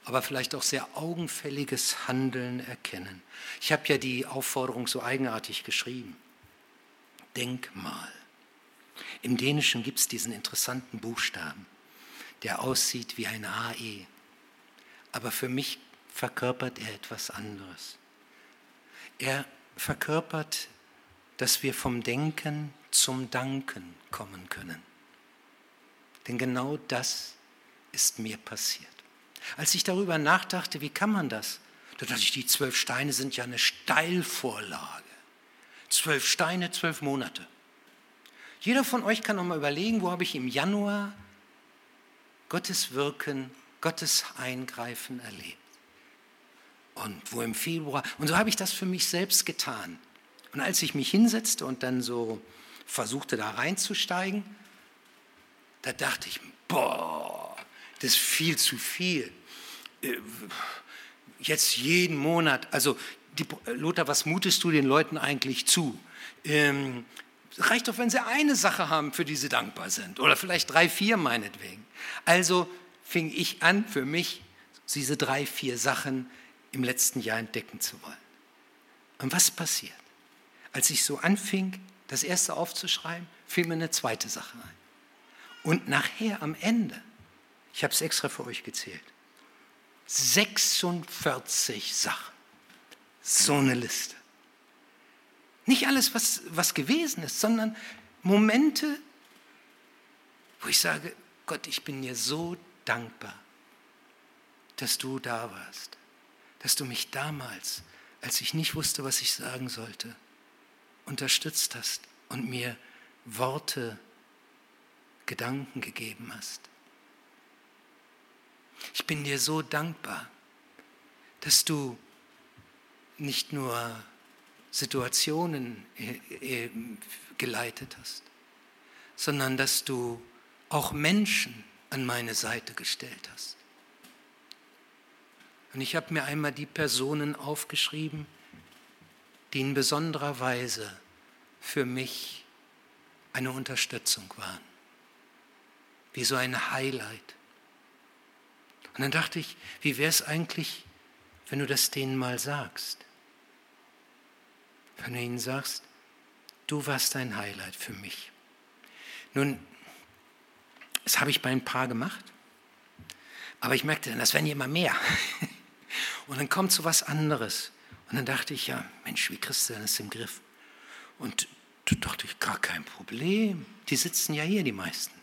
aber 0.05 0.21
vielleicht 0.21 0.55
auch 0.55 0.62
sehr 0.62 0.87
augenfälliges 0.95 2.09
Handeln 2.09 2.61
erkennen. 2.61 3.23
Ich 3.62 3.73
habe 3.73 3.83
ja 3.87 3.97
die 3.97 4.27
Aufforderung 4.27 4.87
so 4.87 5.03
eigenartig 5.03 5.65
geschrieben. 5.65 6.15
Denk 7.35 7.75
mal. 7.75 8.12
Im 9.23 9.38
Dänischen 9.38 9.83
gibt 9.83 9.99
es 9.99 10.09
diesen 10.09 10.33
interessanten 10.33 10.99
Buchstaben, 10.99 11.65
der 12.42 12.62
aussieht 12.62 13.18
wie 13.18 13.26
ein 13.26 13.45
AE, 13.45 14.07
aber 15.12 15.30
für 15.30 15.49
mich 15.49 15.78
verkörpert 16.12 16.78
er 16.78 16.95
etwas 16.95 17.30
anderes. 17.30 17.97
Er 19.18 19.45
verkörpert, 19.76 20.68
dass 21.37 21.62
wir 21.62 21.75
vom 21.75 22.02
Denken 22.02 22.73
zum 22.90 23.30
Danken 23.30 23.95
kommen 24.11 24.49
können. 24.49 24.83
Denn 26.26 26.38
genau 26.38 26.76
das 26.88 27.35
ist 27.92 28.18
mir 28.18 28.37
passiert. 28.37 28.88
Als 29.57 29.75
ich 29.75 29.85
darüber 29.85 30.18
nachdachte, 30.18 30.80
wie 30.80 30.90
kann 30.90 31.11
man 31.11 31.28
das, 31.28 31.61
da 31.99 32.07
dachte 32.07 32.21
ich, 32.21 32.33
die 32.33 32.47
zwölf 32.47 32.76
Steine 32.76 33.12
sind 33.12 33.37
ja 33.37 33.45
eine 33.45 33.59
Steilvorlage. 33.59 35.04
Zwölf 35.88 36.26
Steine, 36.26 36.71
zwölf 36.71 37.02
Monate. 37.02 37.47
Jeder 38.61 38.85
von 38.85 39.02
euch 39.02 39.23
kann 39.23 39.37
noch 39.37 39.45
mal 39.45 39.59
überlegen, 39.59 40.02
wo 40.02 40.11
habe 40.11 40.23
ich 40.23 40.35
im 40.35 40.49
Januar 40.49 41.12
Gottes 42.49 42.93
Wirken, 42.93 43.50
Gottes 43.81 44.25
Eingreifen 44.37 45.21
erlebt 45.21 45.57
und 46.95 47.21
wo 47.33 47.43
im 47.43 47.55
Februar. 47.55 48.02
Und 48.19 48.28
so 48.28 48.37
habe 48.37 48.49
ich 48.49 48.57
das 48.57 48.73
für 48.73 48.87
mich 48.87 49.07
selbst 49.07 49.47
getan. 49.47 49.99
Und 50.52 50.61
als 50.61 50.83
ich 50.83 50.95
mich 50.95 51.11
hinsetzte 51.11 51.67
und 51.67 51.83
dann 51.83 52.02
so 52.02 52.41
versuchte 52.87 53.37
da 53.37 53.50
reinzusteigen, 53.50 54.45
da 55.82 55.93
dachte 55.93 56.28
ich, 56.28 56.41
boah, 56.67 57.56
das 58.00 58.13
ist 58.13 58.19
viel 58.19 58.56
zu 58.56 58.76
viel. 58.76 59.32
Äh, 60.02 60.17
jetzt 61.41 61.76
jeden 61.76 62.17
Monat, 62.17 62.73
also 62.73 62.99
die, 63.39 63.47
Lothar, 63.67 64.08
was 64.08 64.26
mutest 64.26 64.65
du 64.65 64.71
den 64.71 64.87
Leuten 64.87 65.19
eigentlich 65.19 65.67
zu? 65.67 65.99
Ähm, 66.45 67.04
reicht 67.58 67.88
doch, 67.88 67.99
wenn 67.99 68.10
sie 68.10 68.25
eine 68.25 68.56
Sache 68.56 68.88
haben, 68.88 69.12
für 69.12 69.25
die 69.25 69.36
sie 69.36 69.49
dankbar 69.49 69.90
sind. 69.90 70.21
Oder 70.21 70.36
vielleicht 70.36 70.71
drei, 70.71 70.88
vier 70.88 71.16
meinetwegen. 71.16 71.84
Also 72.25 72.68
fing 73.04 73.32
ich 73.34 73.62
an, 73.62 73.86
für 73.86 74.04
mich 74.04 74.42
diese 74.94 75.16
drei, 75.16 75.47
vier 75.47 75.78
Sachen 75.78 76.30
im 76.73 76.84
letzten 76.84 77.21
Jahr 77.21 77.38
entdecken 77.38 77.80
zu 77.80 78.00
wollen. 78.02 78.16
Und 79.18 79.32
was 79.32 79.50
passiert? 79.50 79.92
Als 80.73 80.90
ich 80.90 81.04
so 81.04 81.18
anfing, 81.18 81.80
das 82.08 82.23
erste 82.23 82.54
aufzuschreiben, 82.54 83.26
fiel 83.47 83.66
mir 83.66 83.75
eine 83.75 83.90
zweite 83.90 84.28
Sache 84.28 84.56
ein. 84.58 84.75
Und 85.62 85.88
nachher 85.88 86.42
am 86.42 86.54
Ende, 86.60 87.00
ich 87.75 87.84
habe 87.84 87.92
es 87.92 88.00
extra 88.00 88.28
für 88.28 88.47
euch 88.47 88.64
gezählt, 88.64 89.02
46 90.06 91.94
Sachen. 91.94 92.34
So 93.21 93.56
eine 93.56 93.75
Liste. 93.75 94.16
Nicht 95.69 95.87
alles, 95.87 96.15
was, 96.15 96.43
was 96.49 96.75
gewesen 96.75 97.23
ist, 97.23 97.41
sondern 97.41 97.76
Momente, 98.23 98.99
wo 100.61 100.69
ich 100.69 100.81
sage, 100.81 101.15
Gott, 101.47 101.67
ich 101.67 101.85
bin 101.85 102.02
dir 102.02 102.17
so 102.17 102.57
dankbar, 102.85 103.39
dass 104.76 104.99
du 104.99 105.19
da 105.19 105.50
warst 105.50 105.99
dass 106.61 106.75
du 106.75 106.85
mich 106.85 107.11
damals, 107.11 107.83
als 108.21 108.41
ich 108.41 108.54
nicht 108.54 108.75
wusste, 108.75 109.04
was 109.04 109.21
ich 109.21 109.33
sagen 109.33 109.69
sollte, 109.69 110.15
unterstützt 111.07 111.75
hast 111.75 112.02
und 112.28 112.49
mir 112.49 112.76
Worte, 113.25 113.99
Gedanken 115.26 115.83
gegeben 115.83 116.33
hast. 116.35 116.63
Ich 118.95 119.04
bin 119.07 119.25
dir 119.25 119.39
so 119.39 119.61
dankbar, 119.61 120.28
dass 121.41 121.65
du 121.65 121.99
nicht 123.19 123.52
nur 123.52 124.02
Situationen 124.71 125.85
äh, 125.97 126.65
äh, 126.65 126.71
geleitet 127.39 127.97
hast, 128.00 128.23
sondern 129.17 129.57
dass 129.57 129.85
du 129.85 130.21
auch 130.69 130.93
Menschen 130.93 131.65
an 131.91 132.04
meine 132.04 132.35
Seite 132.35 132.75
gestellt 132.75 133.31
hast. 133.33 133.57
Und 135.75 135.81
ich 135.81 135.97
habe 135.97 136.13
mir 136.13 136.25
einmal 136.25 136.52
die 136.52 136.67
Personen 136.67 137.35
aufgeschrieben, 137.35 138.26
die 139.52 139.61
in 139.61 139.75
besonderer 139.75 140.41
Weise 140.41 140.99
für 141.61 141.85
mich 141.85 142.45
eine 143.33 143.52
Unterstützung 143.52 144.31
waren. 144.37 144.61
Wie 146.13 146.25
so 146.25 146.37
ein 146.37 146.71
Highlight. 146.73 147.35
Und 148.95 149.02
dann 149.02 149.11
dachte 149.11 149.39
ich, 149.39 149.57
wie 149.81 149.97
wäre 149.97 150.09
es 150.09 150.23
eigentlich, 150.23 150.85
wenn 151.49 151.61
du 151.61 151.67
das 151.67 151.91
denen 151.91 152.17
mal 152.17 152.39
sagst? 152.39 153.04
Wenn 154.99 155.15
du 155.15 155.21
ihnen 155.21 155.39
sagst, 155.39 155.82
du 156.67 156.87
warst 156.87 157.17
ein 157.17 157.37
Highlight 157.37 157.75
für 157.75 157.93
mich. 157.93 158.30
Nun, 159.34 159.58
das 161.04 161.21
habe 161.21 161.30
ich 161.30 161.43
bei 161.43 161.50
ein 161.50 161.65
paar 161.65 161.89
gemacht, 161.89 162.25
aber 163.61 163.75
ich 163.75 163.84
merkte 163.84 164.11
dann, 164.11 164.19
das 164.19 164.34
werden 164.34 164.47
immer 164.47 164.69
mehr. 164.69 164.95
Und 166.26 166.39
dann 166.39 166.49
kommt 166.49 166.71
so 166.73 166.84
was 166.84 167.02
anderes. 167.02 167.73
Und 168.11 168.17
dann 168.17 168.26
dachte 168.26 168.54
ich, 168.54 168.67
ja, 168.67 168.84
Mensch, 169.04 169.30
wie 169.30 169.39
kriegst 169.39 169.71
du 169.71 169.75
das 169.75 169.99
im 169.99 170.11
Griff? 170.11 170.41
Und 171.19 171.49
da 171.87 171.97
dachte 171.97 172.26
ich, 172.26 172.39
gar 172.39 172.58
kein 172.61 172.84
Problem. 172.84 173.65
Die 173.89 173.97
sitzen 173.97 174.34
ja 174.34 174.45
hier, 174.45 174.63
die 174.63 174.73
meisten. 174.73 175.15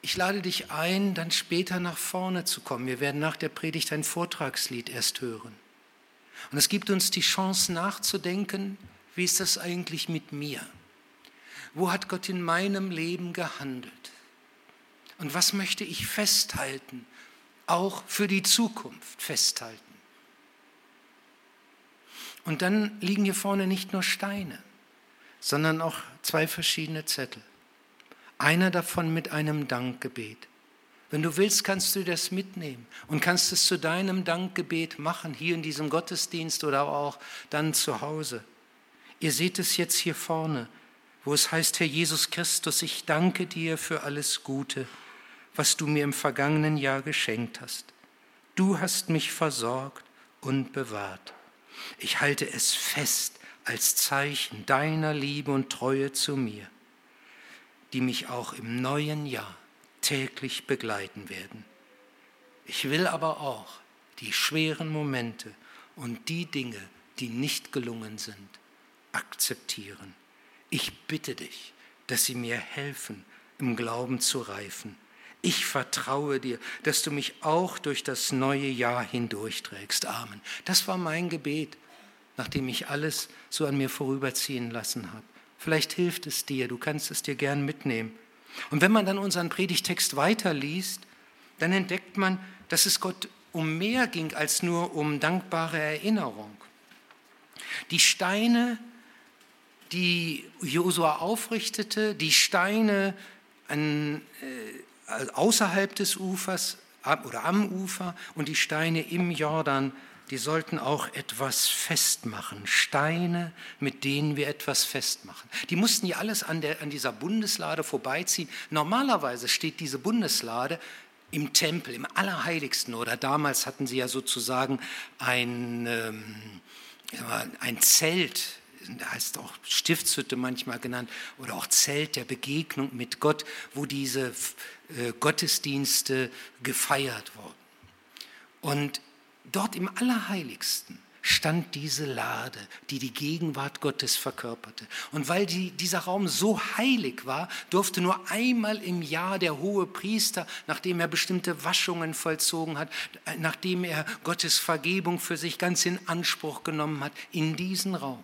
Ich 0.01 0.15
lade 0.15 0.41
dich 0.41 0.71
ein, 0.71 1.13
dann 1.13 1.31
später 1.31 1.79
nach 1.79 1.97
vorne 1.97 2.45
zu 2.45 2.61
kommen. 2.61 2.87
Wir 2.87 2.99
werden 2.99 3.19
nach 3.19 3.35
der 3.35 3.49
Predigt 3.49 3.91
ein 3.91 4.03
Vortragslied 4.03 4.89
erst 4.89 5.21
hören. 5.21 5.53
Und 6.51 6.57
es 6.57 6.69
gibt 6.69 6.89
uns 6.89 7.11
die 7.11 7.21
Chance 7.21 7.73
nachzudenken, 7.73 8.77
wie 9.15 9.25
ist 9.25 9.41
das 9.41 9.57
eigentlich 9.57 10.07
mit 10.07 10.31
mir? 10.31 10.65
Wo 11.73 11.91
hat 11.91 12.07
Gott 12.07 12.29
in 12.29 12.41
meinem 12.41 12.91
Leben 12.91 13.33
gehandelt? 13.33 13.91
Und 15.17 15.33
was 15.33 15.51
möchte 15.51 15.83
ich 15.83 16.07
festhalten 16.07 17.05
auch 17.69 18.03
für 18.07 18.27
die 18.27 18.43
Zukunft 18.43 19.21
festhalten. 19.21 19.79
Und 22.45 22.61
dann 22.61 22.99
liegen 23.01 23.25
hier 23.25 23.35
vorne 23.35 23.67
nicht 23.67 23.93
nur 23.93 24.01
Steine, 24.01 24.57
sondern 25.39 25.81
auch 25.81 25.97
zwei 26.21 26.47
verschiedene 26.47 27.05
Zettel. 27.05 27.43
Einer 28.37 28.71
davon 28.71 29.13
mit 29.13 29.31
einem 29.31 29.67
Dankgebet. 29.67 30.47
Wenn 31.11 31.23
du 31.23 31.37
willst, 31.37 31.63
kannst 31.63 31.95
du 31.95 32.03
das 32.03 32.31
mitnehmen 32.31 32.85
und 33.07 33.19
kannst 33.19 33.51
es 33.51 33.65
zu 33.65 33.77
deinem 33.77 34.23
Dankgebet 34.23 34.99
machen, 34.99 35.33
hier 35.33 35.55
in 35.55 35.63
diesem 35.63 35.89
Gottesdienst 35.89 36.63
oder 36.63 36.83
auch 36.83 37.19
dann 37.49 37.73
zu 37.73 38.01
Hause. 38.01 38.43
Ihr 39.19 39.31
seht 39.31 39.59
es 39.59 39.77
jetzt 39.77 39.97
hier 39.97 40.15
vorne, 40.15 40.67
wo 41.25 41.33
es 41.33 41.51
heißt, 41.51 41.79
Herr 41.79 41.87
Jesus 41.87 42.29
Christus, 42.29 42.81
ich 42.81 43.05
danke 43.05 43.45
dir 43.45 43.77
für 43.77 44.03
alles 44.03 44.43
Gute 44.43 44.87
was 45.59 45.75
du 45.75 45.87
mir 45.87 46.05
im 46.05 46.13
vergangenen 46.13 46.77
Jahr 46.77 47.01
geschenkt 47.01 47.59
hast. 47.59 47.83
Du 48.55 48.79
hast 48.79 49.09
mich 49.09 49.33
versorgt 49.33 50.05
und 50.39 50.71
bewahrt. 50.71 51.33
Ich 51.97 52.21
halte 52.21 52.49
es 52.49 52.73
fest 52.73 53.37
als 53.65 53.97
Zeichen 53.97 54.65
deiner 54.65 55.13
Liebe 55.13 55.51
und 55.51 55.69
Treue 55.69 56.13
zu 56.13 56.37
mir, 56.37 56.65
die 57.91 57.99
mich 57.99 58.29
auch 58.29 58.53
im 58.53 58.81
neuen 58.81 59.25
Jahr 59.25 59.53
täglich 59.99 60.65
begleiten 60.65 61.27
werden. 61.27 61.65
Ich 62.65 62.89
will 62.89 63.05
aber 63.05 63.41
auch 63.41 63.81
die 64.19 64.31
schweren 64.31 64.87
Momente 64.87 65.53
und 65.97 66.29
die 66.29 66.45
Dinge, 66.45 66.79
die 67.19 67.27
nicht 67.27 67.73
gelungen 67.73 68.17
sind, 68.17 68.47
akzeptieren. 69.11 70.15
Ich 70.69 70.99
bitte 71.07 71.35
dich, 71.35 71.73
dass 72.07 72.23
sie 72.23 72.35
mir 72.35 72.55
helfen, 72.55 73.25
im 73.57 73.75
Glauben 73.75 74.21
zu 74.21 74.39
reifen 74.39 74.95
ich 75.41 75.65
vertraue 75.65 76.39
dir, 76.39 76.59
dass 76.83 77.01
du 77.01 77.11
mich 77.11 77.33
auch 77.41 77.79
durch 77.79 78.03
das 78.03 78.31
neue 78.31 78.67
Jahr 78.67 79.03
hindurchträgst. 79.03 80.05
Amen. 80.05 80.41
Das 80.65 80.87
war 80.87 80.97
mein 80.97 81.29
Gebet, 81.29 81.77
nachdem 82.37 82.67
ich 82.67 82.89
alles 82.89 83.29
so 83.49 83.65
an 83.65 83.77
mir 83.77 83.89
vorüberziehen 83.89 84.71
lassen 84.71 85.11
habe. 85.13 85.23
Vielleicht 85.57 85.93
hilft 85.93 86.27
es 86.27 86.45
dir, 86.45 86.67
du 86.67 86.77
kannst 86.77 87.11
es 87.11 87.21
dir 87.21 87.35
gern 87.35 87.63
mitnehmen. 87.63 88.17
Und 88.71 88.81
wenn 88.81 88.91
man 88.91 89.05
dann 89.05 89.17
unseren 89.17 89.49
Predigtext 89.49 90.15
weiterliest, 90.15 91.01
dann 91.59 91.71
entdeckt 91.71 92.17
man, 92.17 92.39
dass 92.69 92.85
es 92.85 92.99
Gott 92.99 93.29
um 93.51 93.77
mehr 93.77 94.07
ging 94.07 94.33
als 94.33 94.63
nur 94.63 94.95
um 94.95 95.19
dankbare 95.19 95.79
Erinnerung. 95.79 96.55
Die 97.91 97.99
Steine, 97.99 98.77
die 99.91 100.45
Josua 100.61 101.17
aufrichtete, 101.17 102.15
die 102.15 102.31
Steine 102.31 103.13
an, 103.67 104.21
äh, 104.41 104.88
außerhalb 105.33 105.95
des 105.95 106.17
Ufers 106.17 106.77
oder 107.25 107.45
am 107.45 107.69
Ufer 107.69 108.15
und 108.35 108.47
die 108.47 108.55
Steine 108.55 109.01
im 109.09 109.31
Jordan, 109.31 109.91
die 110.29 110.37
sollten 110.37 110.77
auch 110.77 111.07
etwas 111.15 111.67
festmachen. 111.67 112.67
Steine, 112.67 113.51
mit 113.79 114.03
denen 114.03 114.35
wir 114.35 114.47
etwas 114.47 114.83
festmachen. 114.83 115.49
Die 115.69 115.75
mussten 115.75 116.05
ja 116.05 116.17
alles 116.17 116.43
an, 116.43 116.61
der, 116.61 116.81
an 116.81 116.91
dieser 116.91 117.11
Bundeslade 117.11 117.83
vorbeiziehen. 117.83 118.47
Normalerweise 118.69 119.47
steht 119.47 119.79
diese 119.79 119.97
Bundeslade 119.97 120.79
im 121.31 121.53
Tempel, 121.53 121.95
im 121.95 122.05
Allerheiligsten. 122.13 122.93
Oder 122.93 123.17
damals 123.17 123.65
hatten 123.65 123.87
sie 123.87 123.97
ja 123.97 124.07
sozusagen 124.07 124.79
ein, 125.17 125.87
ähm, 125.87 126.61
ein 127.59 127.81
Zelt 127.81 128.58
heißt 129.11 129.37
auch 129.37 129.53
Stiftshütte 129.63 130.35
manchmal 130.35 130.79
genannt, 130.79 131.09
oder 131.37 131.53
auch 131.53 131.67
Zelt 131.67 132.15
der 132.15 132.25
Begegnung 132.25 132.89
mit 132.95 133.19
Gott, 133.19 133.45
wo 133.73 133.85
diese 133.85 134.33
äh, 134.97 135.13
Gottesdienste 135.19 136.31
gefeiert 136.63 137.31
wurden. 137.35 137.53
Und 138.61 139.01
dort 139.51 139.75
im 139.75 139.89
Allerheiligsten 139.97 140.99
stand 141.21 141.75
diese 141.75 142.05
Lade, 142.05 142.59
die 142.89 142.99
die 142.99 143.13
Gegenwart 143.13 143.81
Gottes 143.81 144.15
verkörperte. 144.15 144.87
Und 145.11 145.27
weil 145.27 145.45
die, 145.45 145.71
dieser 145.71 145.99
Raum 145.99 146.27
so 146.27 146.59
heilig 146.77 147.25
war, 147.25 147.49
durfte 147.69 148.01
nur 148.01 148.29
einmal 148.31 148.77
im 148.77 149.01
Jahr 149.01 149.37
der 149.37 149.59
hohe 149.59 149.85
Priester, 149.85 150.47
nachdem 150.67 150.99
er 150.99 151.07
bestimmte 151.07 151.63
Waschungen 151.63 152.13
vollzogen 152.13 152.77
hat, 152.77 152.89
nachdem 153.37 153.83
er 153.83 154.05
Gottes 154.23 154.57
Vergebung 154.57 155.19
für 155.19 155.37
sich 155.37 155.57
ganz 155.57 155.85
in 155.85 155.99
Anspruch 156.07 156.63
genommen 156.63 157.03
hat, 157.03 157.11
in 157.31 157.55
diesen 157.55 157.95
Raum. 157.95 158.23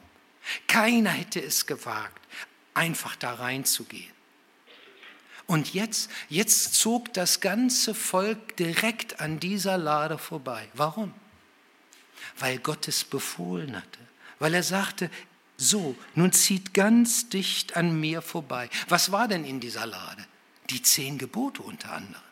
Keiner 0.67 1.11
hätte 1.11 1.41
es 1.41 1.65
gewagt, 1.65 2.21
einfach 2.73 3.15
da 3.15 3.33
reinzugehen. 3.33 4.13
Und 5.47 5.73
jetzt, 5.73 6.09
jetzt 6.27 6.73
zog 6.73 7.13
das 7.13 7.39
ganze 7.39 7.93
Volk 7.93 8.57
direkt 8.57 9.19
an 9.19 9.39
dieser 9.39 9.77
Lade 9.77 10.17
vorbei. 10.17 10.67
Warum? 10.73 11.13
Weil 12.37 12.57
Gott 12.57 12.87
es 12.87 13.03
befohlen 13.03 13.75
hatte. 13.75 13.99
Weil 14.39 14.55
er 14.55 14.63
sagte, 14.63 15.09
so, 15.57 15.95
nun 16.15 16.31
zieht 16.33 16.73
ganz 16.73 17.29
dicht 17.29 17.77
an 17.77 17.99
mir 17.99 18.21
vorbei. 18.21 18.69
Was 18.89 19.11
war 19.11 19.27
denn 19.27 19.45
in 19.45 19.59
dieser 19.59 19.85
Lade? 19.85 20.25
Die 20.69 20.81
zehn 20.81 21.17
Gebote 21.17 21.61
unter 21.61 21.93
anderem. 21.93 22.24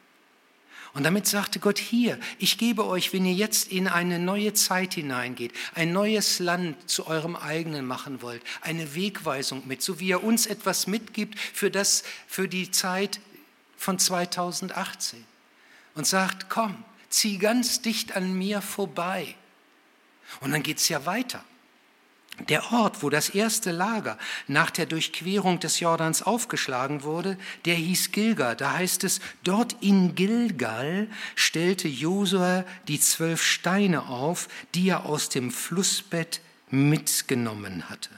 Und 0.93 1.03
damit 1.03 1.25
sagte 1.25 1.59
Gott, 1.59 1.79
hier, 1.79 2.19
ich 2.37 2.59
gebe 2.59 2.85
euch, 2.85 3.13
wenn 3.13 3.25
ihr 3.25 3.33
jetzt 3.33 3.71
in 3.71 3.87
eine 3.87 4.19
neue 4.19 4.53
Zeit 4.53 4.93
hineingeht, 4.93 5.51
ein 5.73 5.91
neues 5.91 6.37
Land 6.37 6.89
zu 6.89 7.07
eurem 7.07 7.35
eigenen 7.35 7.85
machen 7.85 8.21
wollt, 8.21 8.43
eine 8.61 8.93
Wegweisung 8.93 9.67
mit, 9.67 9.81
so 9.81 9.99
wie 9.99 10.11
er 10.11 10.23
uns 10.23 10.45
etwas 10.45 10.85
mitgibt 10.85 11.39
für, 11.39 11.71
das, 11.71 12.03
für 12.27 12.47
die 12.47 12.69
Zeit 12.69 13.19
von 13.75 13.97
2018. 13.97 15.25
Und 15.95 16.05
sagt, 16.05 16.49
komm, 16.49 16.83
zieh 17.09 17.39
ganz 17.39 17.81
dicht 17.81 18.15
an 18.15 18.33
mir 18.33 18.61
vorbei. 18.61 19.35
Und 20.41 20.51
dann 20.51 20.61
geht 20.61 20.77
es 20.77 20.89
ja 20.89 21.07
weiter. 21.07 21.43
Der 22.39 22.71
Ort, 22.71 23.03
wo 23.03 23.11
das 23.11 23.29
erste 23.29 23.71
Lager 23.71 24.17
nach 24.47 24.71
der 24.71 24.87
Durchquerung 24.87 25.59
des 25.59 25.79
Jordans 25.79 26.23
aufgeschlagen 26.23 27.03
wurde, 27.03 27.37
der 27.65 27.75
hieß 27.75 28.11
Gilgal. 28.11 28.55
Da 28.55 28.73
heißt 28.73 29.03
es, 29.03 29.19
dort 29.43 29.75
in 29.81 30.15
Gilgal 30.15 31.07
stellte 31.35 31.87
Josua 31.87 32.65
die 32.87 32.99
zwölf 32.99 33.43
Steine 33.43 34.07
auf, 34.07 34.47
die 34.73 34.89
er 34.89 35.05
aus 35.05 35.29
dem 35.29 35.51
Flussbett 35.51 36.41
mitgenommen 36.71 37.87
hatte. 37.89 38.09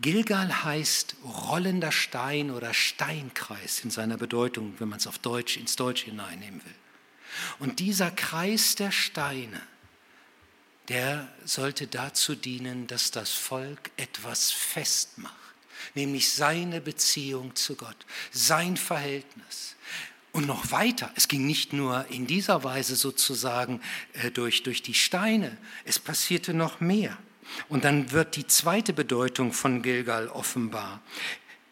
Gilgal 0.00 0.64
heißt 0.64 1.16
rollender 1.24 1.92
Stein 1.92 2.50
oder 2.50 2.72
Steinkreis 2.72 3.80
in 3.80 3.90
seiner 3.90 4.16
Bedeutung, 4.16 4.74
wenn 4.78 4.88
man 4.88 4.98
es 4.98 5.06
auf 5.06 5.18
Deutsch 5.18 5.56
ins 5.58 5.76
Deutsche 5.76 6.06
hineinnehmen 6.06 6.64
will. 6.64 6.74
Und 7.58 7.78
dieser 7.78 8.10
Kreis 8.10 8.74
der 8.74 8.90
Steine, 8.90 9.60
der 10.88 11.28
sollte 11.44 11.86
dazu 11.86 12.34
dienen, 12.34 12.86
dass 12.86 13.10
das 13.10 13.30
Volk 13.30 13.90
etwas 13.96 14.50
festmacht, 14.50 15.34
nämlich 15.94 16.32
seine 16.32 16.80
Beziehung 16.80 17.54
zu 17.56 17.76
Gott, 17.76 17.96
sein 18.30 18.76
Verhältnis. 18.76 19.76
Und 20.32 20.46
noch 20.46 20.70
weiter, 20.70 21.10
es 21.16 21.28
ging 21.28 21.46
nicht 21.46 21.72
nur 21.72 22.06
in 22.10 22.26
dieser 22.26 22.62
Weise 22.62 22.94
sozusagen 22.94 23.80
äh, 24.12 24.30
durch, 24.30 24.62
durch 24.62 24.82
die 24.82 24.94
Steine, 24.94 25.56
es 25.84 25.98
passierte 25.98 26.52
noch 26.52 26.80
mehr. 26.80 27.16
Und 27.68 27.84
dann 27.84 28.12
wird 28.12 28.36
die 28.36 28.46
zweite 28.46 28.92
Bedeutung 28.92 29.52
von 29.52 29.80
Gilgal 29.80 30.28
offenbar. 30.28 31.00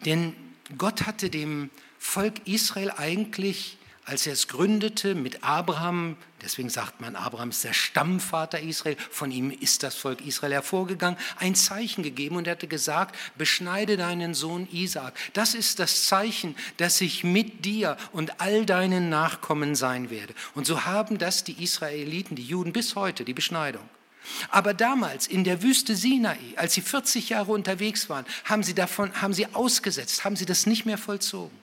Denn 0.07 0.35
Gott 0.79 1.07
hatte 1.07 1.29
dem 1.29 1.70
Volk 1.98 2.46
Israel 2.46 2.90
eigentlich 2.90 3.77
als 4.05 4.27
er 4.27 4.35
es 4.35 4.48
gründete 4.48 5.14
mit 5.14 5.42
Abraham, 5.42 6.16
deswegen 6.44 6.68
sagt 6.68 7.00
man, 7.00 7.16
Abraham 7.16 7.50
ist 7.50 7.64
der 7.64 7.72
Stammvater 7.72 8.61
Israel, 8.61 8.96
von 9.11 9.30
ihm 9.30 9.50
ist 9.50 9.83
das 9.83 9.94
Volk 9.94 10.20
Israel 10.24 10.52
hervorgegangen, 10.52 11.18
ein 11.38 11.54
Zeichen 11.54 12.02
gegeben 12.02 12.37
und 12.37 12.46
er 12.46 12.52
hatte 12.52 12.68
gesagt, 12.68 13.16
beschneide 13.37 13.96
deinen 13.96 14.35
Sohn 14.35 14.68
Isaak. 14.70 15.14
Das 15.33 15.54
ist 15.54 15.78
das 15.78 16.04
Zeichen, 16.04 16.54
dass 16.76 17.00
ich 17.00 17.24
mit 17.24 17.64
dir 17.64 17.96
und 18.12 18.40
all 18.40 18.66
deinen 18.66 19.09
Nachkommen 19.09 19.74
sein 19.74 20.11
werde. 20.11 20.35
Und 20.54 20.66
so 20.66 20.85
haben 20.85 21.18
das 21.18 21.42
die 21.44 21.62
Israeliten, 21.62 22.37
die 22.37 22.44
Juden 22.44 22.72
bis 22.72 22.94
heute, 22.94 23.24
die 23.24 23.35
Beschneidung. 23.35 23.88
Aber 24.50 24.74
damals 24.74 25.26
in 25.26 25.44
der 25.44 25.62
Wüste 25.62 25.96
Sinai, 25.96 26.38
als 26.57 26.74
sie 26.74 26.80
40 26.80 27.30
Jahre 27.30 27.52
unterwegs 27.52 28.09
waren, 28.09 28.24
haben 28.44 28.62
sie 28.62 28.74
davon, 28.74 29.20
haben 29.20 29.35
sie 29.35 29.46
ausgesetzt, 29.54 30.24
haben 30.24 30.37
sie 30.37 30.46
das 30.46 30.66
nicht 30.66 30.87
mehr 30.87 30.98
vollzogen. 30.98 31.57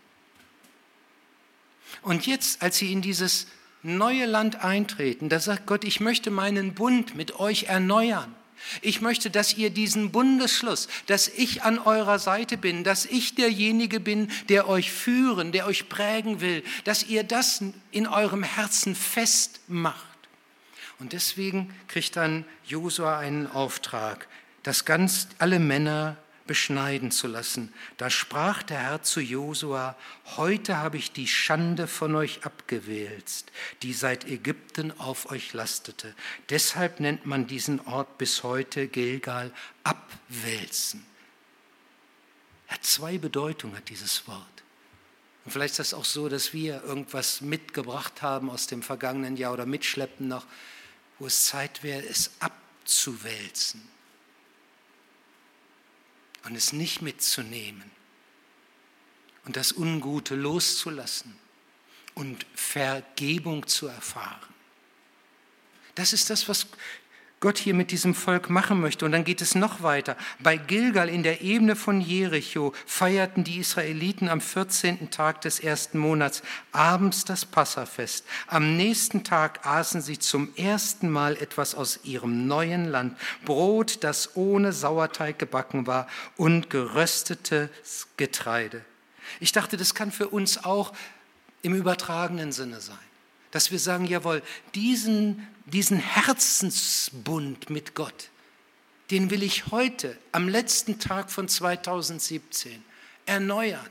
Und 2.02 2.26
jetzt, 2.26 2.62
als 2.62 2.78
sie 2.78 2.92
in 2.92 3.02
dieses 3.02 3.48
neue 3.84 4.26
Land 4.26 4.64
eintreten, 4.64 5.30
da 5.30 5.40
sagt 5.40 5.66
Gott, 5.66 5.84
ich 5.84 6.00
möchte 6.00 6.32
meinen 6.32 6.74
Bund 6.74 7.16
mit 7.16 7.40
euch 7.40 7.64
erneuern. 7.64 8.36
Ich 8.82 9.02
möchte, 9.02 9.32
dass 9.32 9.56
ihr 9.56 9.72
diesen 9.72 10.12
Bundesschluss, 10.12 10.88
dass 11.08 11.28
ich 11.28 11.64
an 11.64 11.80
eurer 11.80 12.20
Seite 12.20 12.58
bin, 12.58 12.84
dass 12.84 13.06
ich 13.06 13.36
derjenige 13.36 14.00
bin, 14.00 14.30
der 14.50 14.70
euch 14.70 14.92
führen, 14.92 15.52
der 15.52 15.66
euch 15.66 15.90
prägen 15.90 16.42
will, 16.42 16.64
dass 16.84 17.04
ihr 17.04 17.24
das 17.24 17.64
in 17.92 18.08
eurem 18.08 18.44
Herzen 18.44 18.96
festmacht. 18.96 20.06
Und 21.00 21.14
deswegen 21.14 21.74
kriegt 21.88 22.16
dann 22.16 22.46
Josua 22.66 23.18
einen 23.18 23.48
Auftrag, 23.48 24.28
dass 24.62 24.86
ganz 24.86 25.28
alle 25.40 25.58
Männer 25.58 26.18
beschneiden 26.52 27.12
zu 27.12 27.28
lassen. 27.28 27.74
Da 27.96 28.10
sprach 28.10 28.62
der 28.62 28.80
Herr 28.80 29.04
zu 29.04 29.22
Josua, 29.22 29.96
heute 30.36 30.76
habe 30.76 30.98
ich 30.98 31.14
die 31.14 31.26
Schande 31.26 31.88
von 31.88 32.14
euch 32.14 32.46
abgewälzt, 32.46 33.54
die 33.84 33.94
seit 33.94 34.28
Ägypten 34.28 34.92
auf 35.00 35.32
euch 35.32 35.54
lastete. 35.54 36.14
Deshalb 36.50 37.00
nennt 37.00 37.26
man 37.26 37.48
diesen 37.48 37.80
Ort 37.88 38.18
bis 38.18 38.44
heute 38.44 38.90
Gilgal 38.90 39.54
abwälzen. 39.86 41.06
Er 42.68 42.82
zwei 42.82 43.18
Bedeutungen, 43.18 43.78
hat 43.78 43.88
dieses 43.88 44.28
Wort. 44.28 44.46
Und 45.46 45.54
vielleicht 45.54 45.72
ist 45.72 45.80
das 45.80 45.94
auch 45.94 46.04
so, 46.04 46.28
dass 46.28 46.52
wir 46.52 46.84
irgendwas 46.84 47.40
mitgebracht 47.40 48.22
haben 48.22 48.50
aus 48.50 48.68
dem 48.68 48.84
vergangenen 48.84 49.38
Jahr 49.38 49.54
oder 49.54 49.66
mitschleppen 49.66 50.28
noch, 50.28 50.46
wo 51.18 51.28
es 51.28 51.46
Zeit 51.46 51.82
wäre, 51.82 52.06
es 52.06 52.32
abzuwälzen 52.42 53.91
und 56.44 56.56
es 56.56 56.74
nicht 56.74 57.02
mitzunehmen 57.02 57.90
und 59.46 59.56
das 59.56 59.74
Ungute 59.74 60.36
loszulassen 60.36 61.36
und 62.14 62.46
Vergebung 62.56 63.68
zu 63.68 63.88
erfahren. 63.88 64.54
Das 65.96 66.14
ist 66.14 66.30
das, 66.30 66.48
was 66.48 66.68
Gott 67.42 67.58
hier 67.58 67.74
mit 67.74 67.90
diesem 67.90 68.14
Volk 68.14 68.52
machen 68.52 68.80
möchte. 68.80 69.04
Und 69.04 69.14
dann 69.14 69.24
geht 69.24 69.42
es 69.42 69.56
noch 69.56 69.82
weiter. 69.82 70.16
Bei 70.40 70.58
Gilgal 70.58 71.10
in 71.10 71.24
der 71.24 71.42
Ebene 71.42 71.76
von 71.76 72.00
Jericho 72.00 72.72
feierten 72.86 73.44
die 73.44 73.58
Israeliten 73.58 74.30
am 74.30 74.40
14. 74.40 75.10
Tag 75.10 75.42
des 75.42 75.60
ersten 75.60 75.98
Monats 75.98 76.44
abends 76.72 77.26
das 77.26 77.46
Passafest. 77.46 78.26
Am 78.46 78.78
nächsten 78.78 79.24
Tag 79.24 79.66
aßen 79.66 80.02
sie 80.02 80.20
zum 80.20 80.56
ersten 80.56 81.10
Mal 81.10 81.36
etwas 81.36 81.74
aus 81.74 82.02
ihrem 82.04 82.46
neuen 82.46 82.86
Land. 82.86 83.18
Brot, 83.44 84.04
das 84.04 84.36
ohne 84.36 84.72
Sauerteig 84.72 85.40
gebacken 85.40 85.88
war 85.88 86.08
und 86.38 86.70
geröstetes 86.70 88.08
Getreide. 88.18 88.86
Ich 89.40 89.52
dachte, 89.52 89.78
das 89.78 89.96
kann 89.96 90.12
für 90.12 90.30
uns 90.30 90.64
auch 90.64 90.94
im 91.64 91.74
übertragenen 91.74 92.52
Sinne 92.52 92.82
sein 92.82 93.11
dass 93.52 93.72
wir 93.72 93.80
sagen, 93.80 94.06
jawohl, 94.06 94.42
diesen, 94.76 95.48
diesen 95.66 96.00
Herzensbund 96.00 97.70
mit 97.70 97.94
Gott, 97.94 98.30
den 99.12 99.30
will 99.30 99.44
ich 99.44 99.68
heute, 99.68 100.18
am 100.32 100.48
letzten 100.48 101.00
Tag 101.00 101.30
von 101.30 101.48
2017, 101.48 102.84
erneuern. 103.26 103.90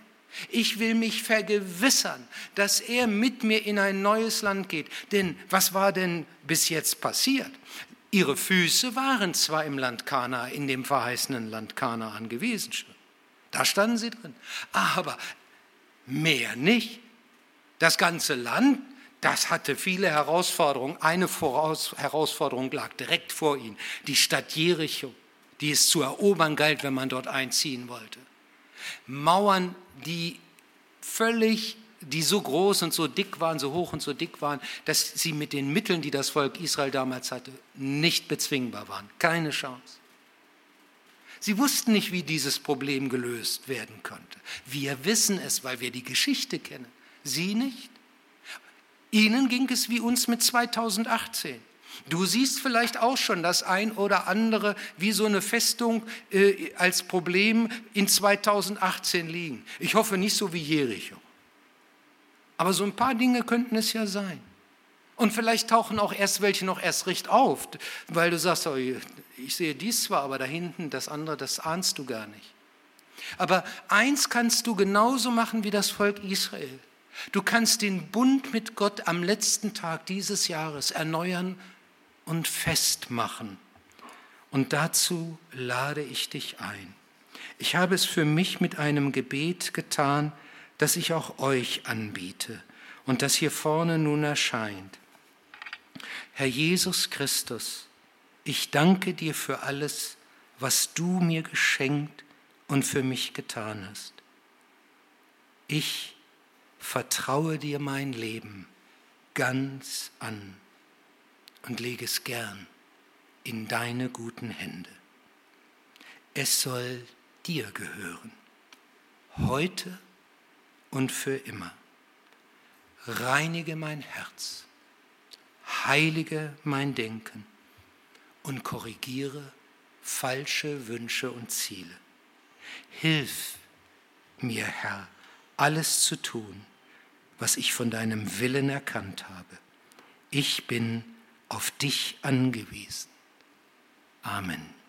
Ich 0.49 0.79
will 0.79 0.95
mich 0.95 1.23
vergewissern, 1.23 2.27
dass 2.55 2.81
er 2.81 3.07
mit 3.07 3.43
mir 3.43 3.67
in 3.67 3.79
ein 3.79 4.01
neues 4.01 4.43
Land 4.43 4.69
geht. 4.69 4.89
Denn 5.13 5.37
was 5.51 5.75
war 5.75 5.93
denn 5.93 6.25
bis 6.47 6.69
jetzt 6.69 7.01
passiert? 7.01 7.51
Ihre 8.13 8.37
Füße 8.37 8.97
waren 8.97 9.35
zwar 9.35 9.65
im 9.65 9.79
Land 9.79 10.07
Kana, 10.07 10.49
in 10.49 10.67
dem 10.67 10.85
verheißenen 10.85 11.51
Land 11.51 11.77
Kanaan 11.77 12.29
gewesen 12.29 12.73
schon. 12.73 12.95
Da 13.51 13.65
standen 13.65 13.99
sie 13.99 14.11
drin. 14.11 14.35
Aber 14.73 15.19
mehr 16.07 16.57
nicht. 16.57 17.01
Das 17.79 17.99
ganze 17.99 18.35
Land 18.35 18.79
das 19.21 19.51
hatte 19.51 19.77
viele 19.77 20.09
Herausforderungen. 20.09 20.97
Eine 21.01 21.29
Voraus 21.29 21.95
Herausforderung 21.97 22.71
lag 22.71 22.93
direkt 22.95 23.33
vor 23.33 23.57
ihnen, 23.57 23.77
die 24.07 24.17
Stadt 24.17 24.53
Jericho, 24.53 25.15
die 25.61 25.71
es 25.71 25.89
zu 25.89 26.03
erobern 26.03 26.57
galt, 26.57 26.83
wenn 26.83 26.95
man 26.95 27.09
dort 27.09 27.27
einziehen 27.27 27.89
wollte. 27.89 28.19
Mauern, 29.07 29.75
die 30.07 30.39
völlig, 31.01 31.77
die 32.01 32.23
so 32.23 32.41
groß 32.41 32.83
und 32.83 32.95
so 32.95 33.09
dick 33.09 33.41
waren, 33.41 33.59
so 33.59 33.73
hoch 33.73 33.93
und 33.93 34.01
so 34.01 34.15
dick 34.15 34.41
waren, 34.41 34.61
dass 34.87 35.13
sie 35.15 35.35
mit 35.35 35.53
den 35.53 35.71
Mitteln, 35.73 36.01
die 36.01 36.11
das 36.11 36.31
Volk 36.31 36.59
Israel 36.61 36.91
damals 36.91 37.31
hatte, 37.31 37.53
nicht 37.75 38.27
bezwingbar 38.27 38.89
waren. 38.89 39.11
Keine 39.19 39.51
Chance. 39.51 39.99
Sie 41.41 41.57
wussten 41.59 41.93
nicht, 41.93 42.13
wie 42.13 42.23
dieses 42.23 42.59
Problem 42.59 43.09
gelöst 43.09 43.69
werden 43.69 44.03
konnte. 44.03 44.39
Wir 44.67 45.05
wissen 45.05 45.39
es, 45.39 45.65
weil 45.65 45.81
wir 45.81 45.91
die 45.91 46.05
Geschichte 46.05 46.59
kennen. 46.59 46.87
Sie 47.25 47.55
nicht. 47.55 47.91
Ihnen 49.11 49.49
ging 49.49 49.69
es 49.71 49.89
wie 49.89 50.01
uns 50.01 50.29
mit 50.29 50.43
2018. 50.43 51.61
Du 52.09 52.25
siehst 52.25 52.61
vielleicht 52.61 52.99
auch 52.99 53.17
schon 53.17 53.43
das 53.43 53.63
ein 53.63 53.93
oder 53.93 54.27
andere 54.27 54.75
wie 54.97 55.13
so 55.13 55.27
eine 55.27 55.43
Festung 55.43 56.03
äh, 56.31 56.73
als 56.77 57.03
Problem 57.03 57.69
in 57.93 58.09
2018 58.09 59.29
liegen. 59.29 59.65
Ich 59.79 59.95
hoffe 59.95 60.17
nicht 60.17 60.37
so 60.37 60.53
wie 60.53 60.63
Jericho. 60.63 61.17
Aber 62.57 62.73
so 62.73 62.85
ein 62.85 62.93
paar 62.93 63.15
Dinge 63.15 63.43
könnten 63.43 63.77
es 63.77 63.93
ja 63.93 64.07
sein. 64.07 64.41
Und 65.17 65.33
vielleicht 65.33 65.69
tauchen 65.69 65.99
auch 65.99 66.15
erst 66.15 66.41
welche 66.41 66.65
noch 66.65 66.81
erst 66.81 67.07
recht 67.07 67.29
auf, 67.29 67.69
weil 68.09 68.31
du 68.31 68.39
sagst, 68.39 68.67
oh, 68.67 68.77
ich 68.77 69.57
sehe 69.57 69.75
dies 69.75 70.05
zwar, 70.05 70.23
aber 70.23 70.39
da 70.39 70.47
hinten 70.47 70.89
das 70.89 71.09
andere, 71.09 71.37
das 71.37 71.61
ahnst 71.61 71.99
du 71.99 72.07
gar 72.07 72.27
nicht. 72.27 72.55
Aber 73.37 73.65
eins 73.89 74.31
kannst 74.31 74.67
du 74.67 74.75
genauso 74.75 75.31
machen 75.31 75.63
wie 75.63 75.71
das 75.71 75.91
Volk 75.91 76.25
Israel. 76.25 76.79
Du 77.33 77.43
kannst 77.43 77.83
den 77.83 78.09
Bund 78.09 78.53
mit 78.53 78.77
Gott 78.77 79.07
am 79.09 79.23
letzten 79.23 79.75
Tag 79.75 80.07
dieses 80.07 80.49
Jahres 80.49 80.91
erneuern 80.91 81.59
und 82.25 82.49
festmachen. 82.49 83.59
Und 84.51 84.73
dazu 84.73 85.39
lade 85.53 86.03
ich 86.03 86.29
dich 86.29 86.61
ein. 86.61 86.95
Ich 87.59 87.77
habe 87.77 87.95
es 87.95 88.05
für 88.05 88.25
mich 88.25 88.61
mit 88.61 88.79
einem 88.79 89.13
Gebet 89.13 89.75
getan, 89.75 90.33
das 90.79 90.97
ich 90.97 91.13
auch 91.13 91.39
euch 91.39 91.83
anbiete 91.87 92.63
und 93.07 93.23
das 93.23 93.35
hier 93.35 93.51
vorne 93.51 93.99
nun 93.99 94.25
erscheint. 94.25 94.99
Herr 96.33 96.47
Jesus 96.47 97.11
Christus, 97.11 97.87
ich 98.45 98.71
danke 98.71 99.13
dir 99.13 99.35
für 99.35 99.63
alles, 99.63 100.17
was 100.59 100.95
du 100.95 101.21
mir 101.21 101.43
geschenkt 101.43 102.25
und 102.67 102.85
für 102.85 103.03
mich 103.03 103.35
getan 103.35 103.87
hast. 103.91 104.15
Ich 105.69 106.17
vertraue 106.81 107.59
dir 107.59 107.79
mein 107.79 108.13
Leben 108.13 108.67
ganz 109.35 110.11
an 110.19 110.57
und 111.69 111.79
lege 111.79 112.05
es 112.05 112.25
gern 112.25 112.67
in 113.45 113.69
deine 113.69 114.09
guten 114.09 114.51
Hände. 114.51 114.91
Es 116.35 116.63
soll 116.63 117.07
dir 117.47 117.71
gehören, 117.71 118.33
heute 119.37 119.99
und 120.91 121.13
für 121.13 121.37
immer. 121.37 121.73
Reinige 123.07 123.77
mein 123.77 124.01
Herz, 124.01 124.65
heilige 125.85 126.55
mein 126.65 126.95
Denken 126.95 127.47
und 128.43 128.63
korrigiere 128.63 129.53
falsche 130.03 130.89
Wünsche 130.89 131.31
und 131.31 131.51
Ziele. 131.51 131.97
Hilf 132.91 133.57
mir, 134.39 134.67
Herr, 134.67 135.09
alles 135.57 136.03
zu 136.03 136.17
tun, 136.17 136.65
was 137.41 137.57
ich 137.57 137.73
von 137.73 137.91
deinem 137.91 138.39
Willen 138.39 138.69
erkannt 138.69 139.29
habe. 139.29 139.59
Ich 140.31 140.67
bin 140.67 141.03
auf 141.49 141.73
dich 141.73 142.19
angewiesen. 142.23 143.09
Amen. 144.23 144.80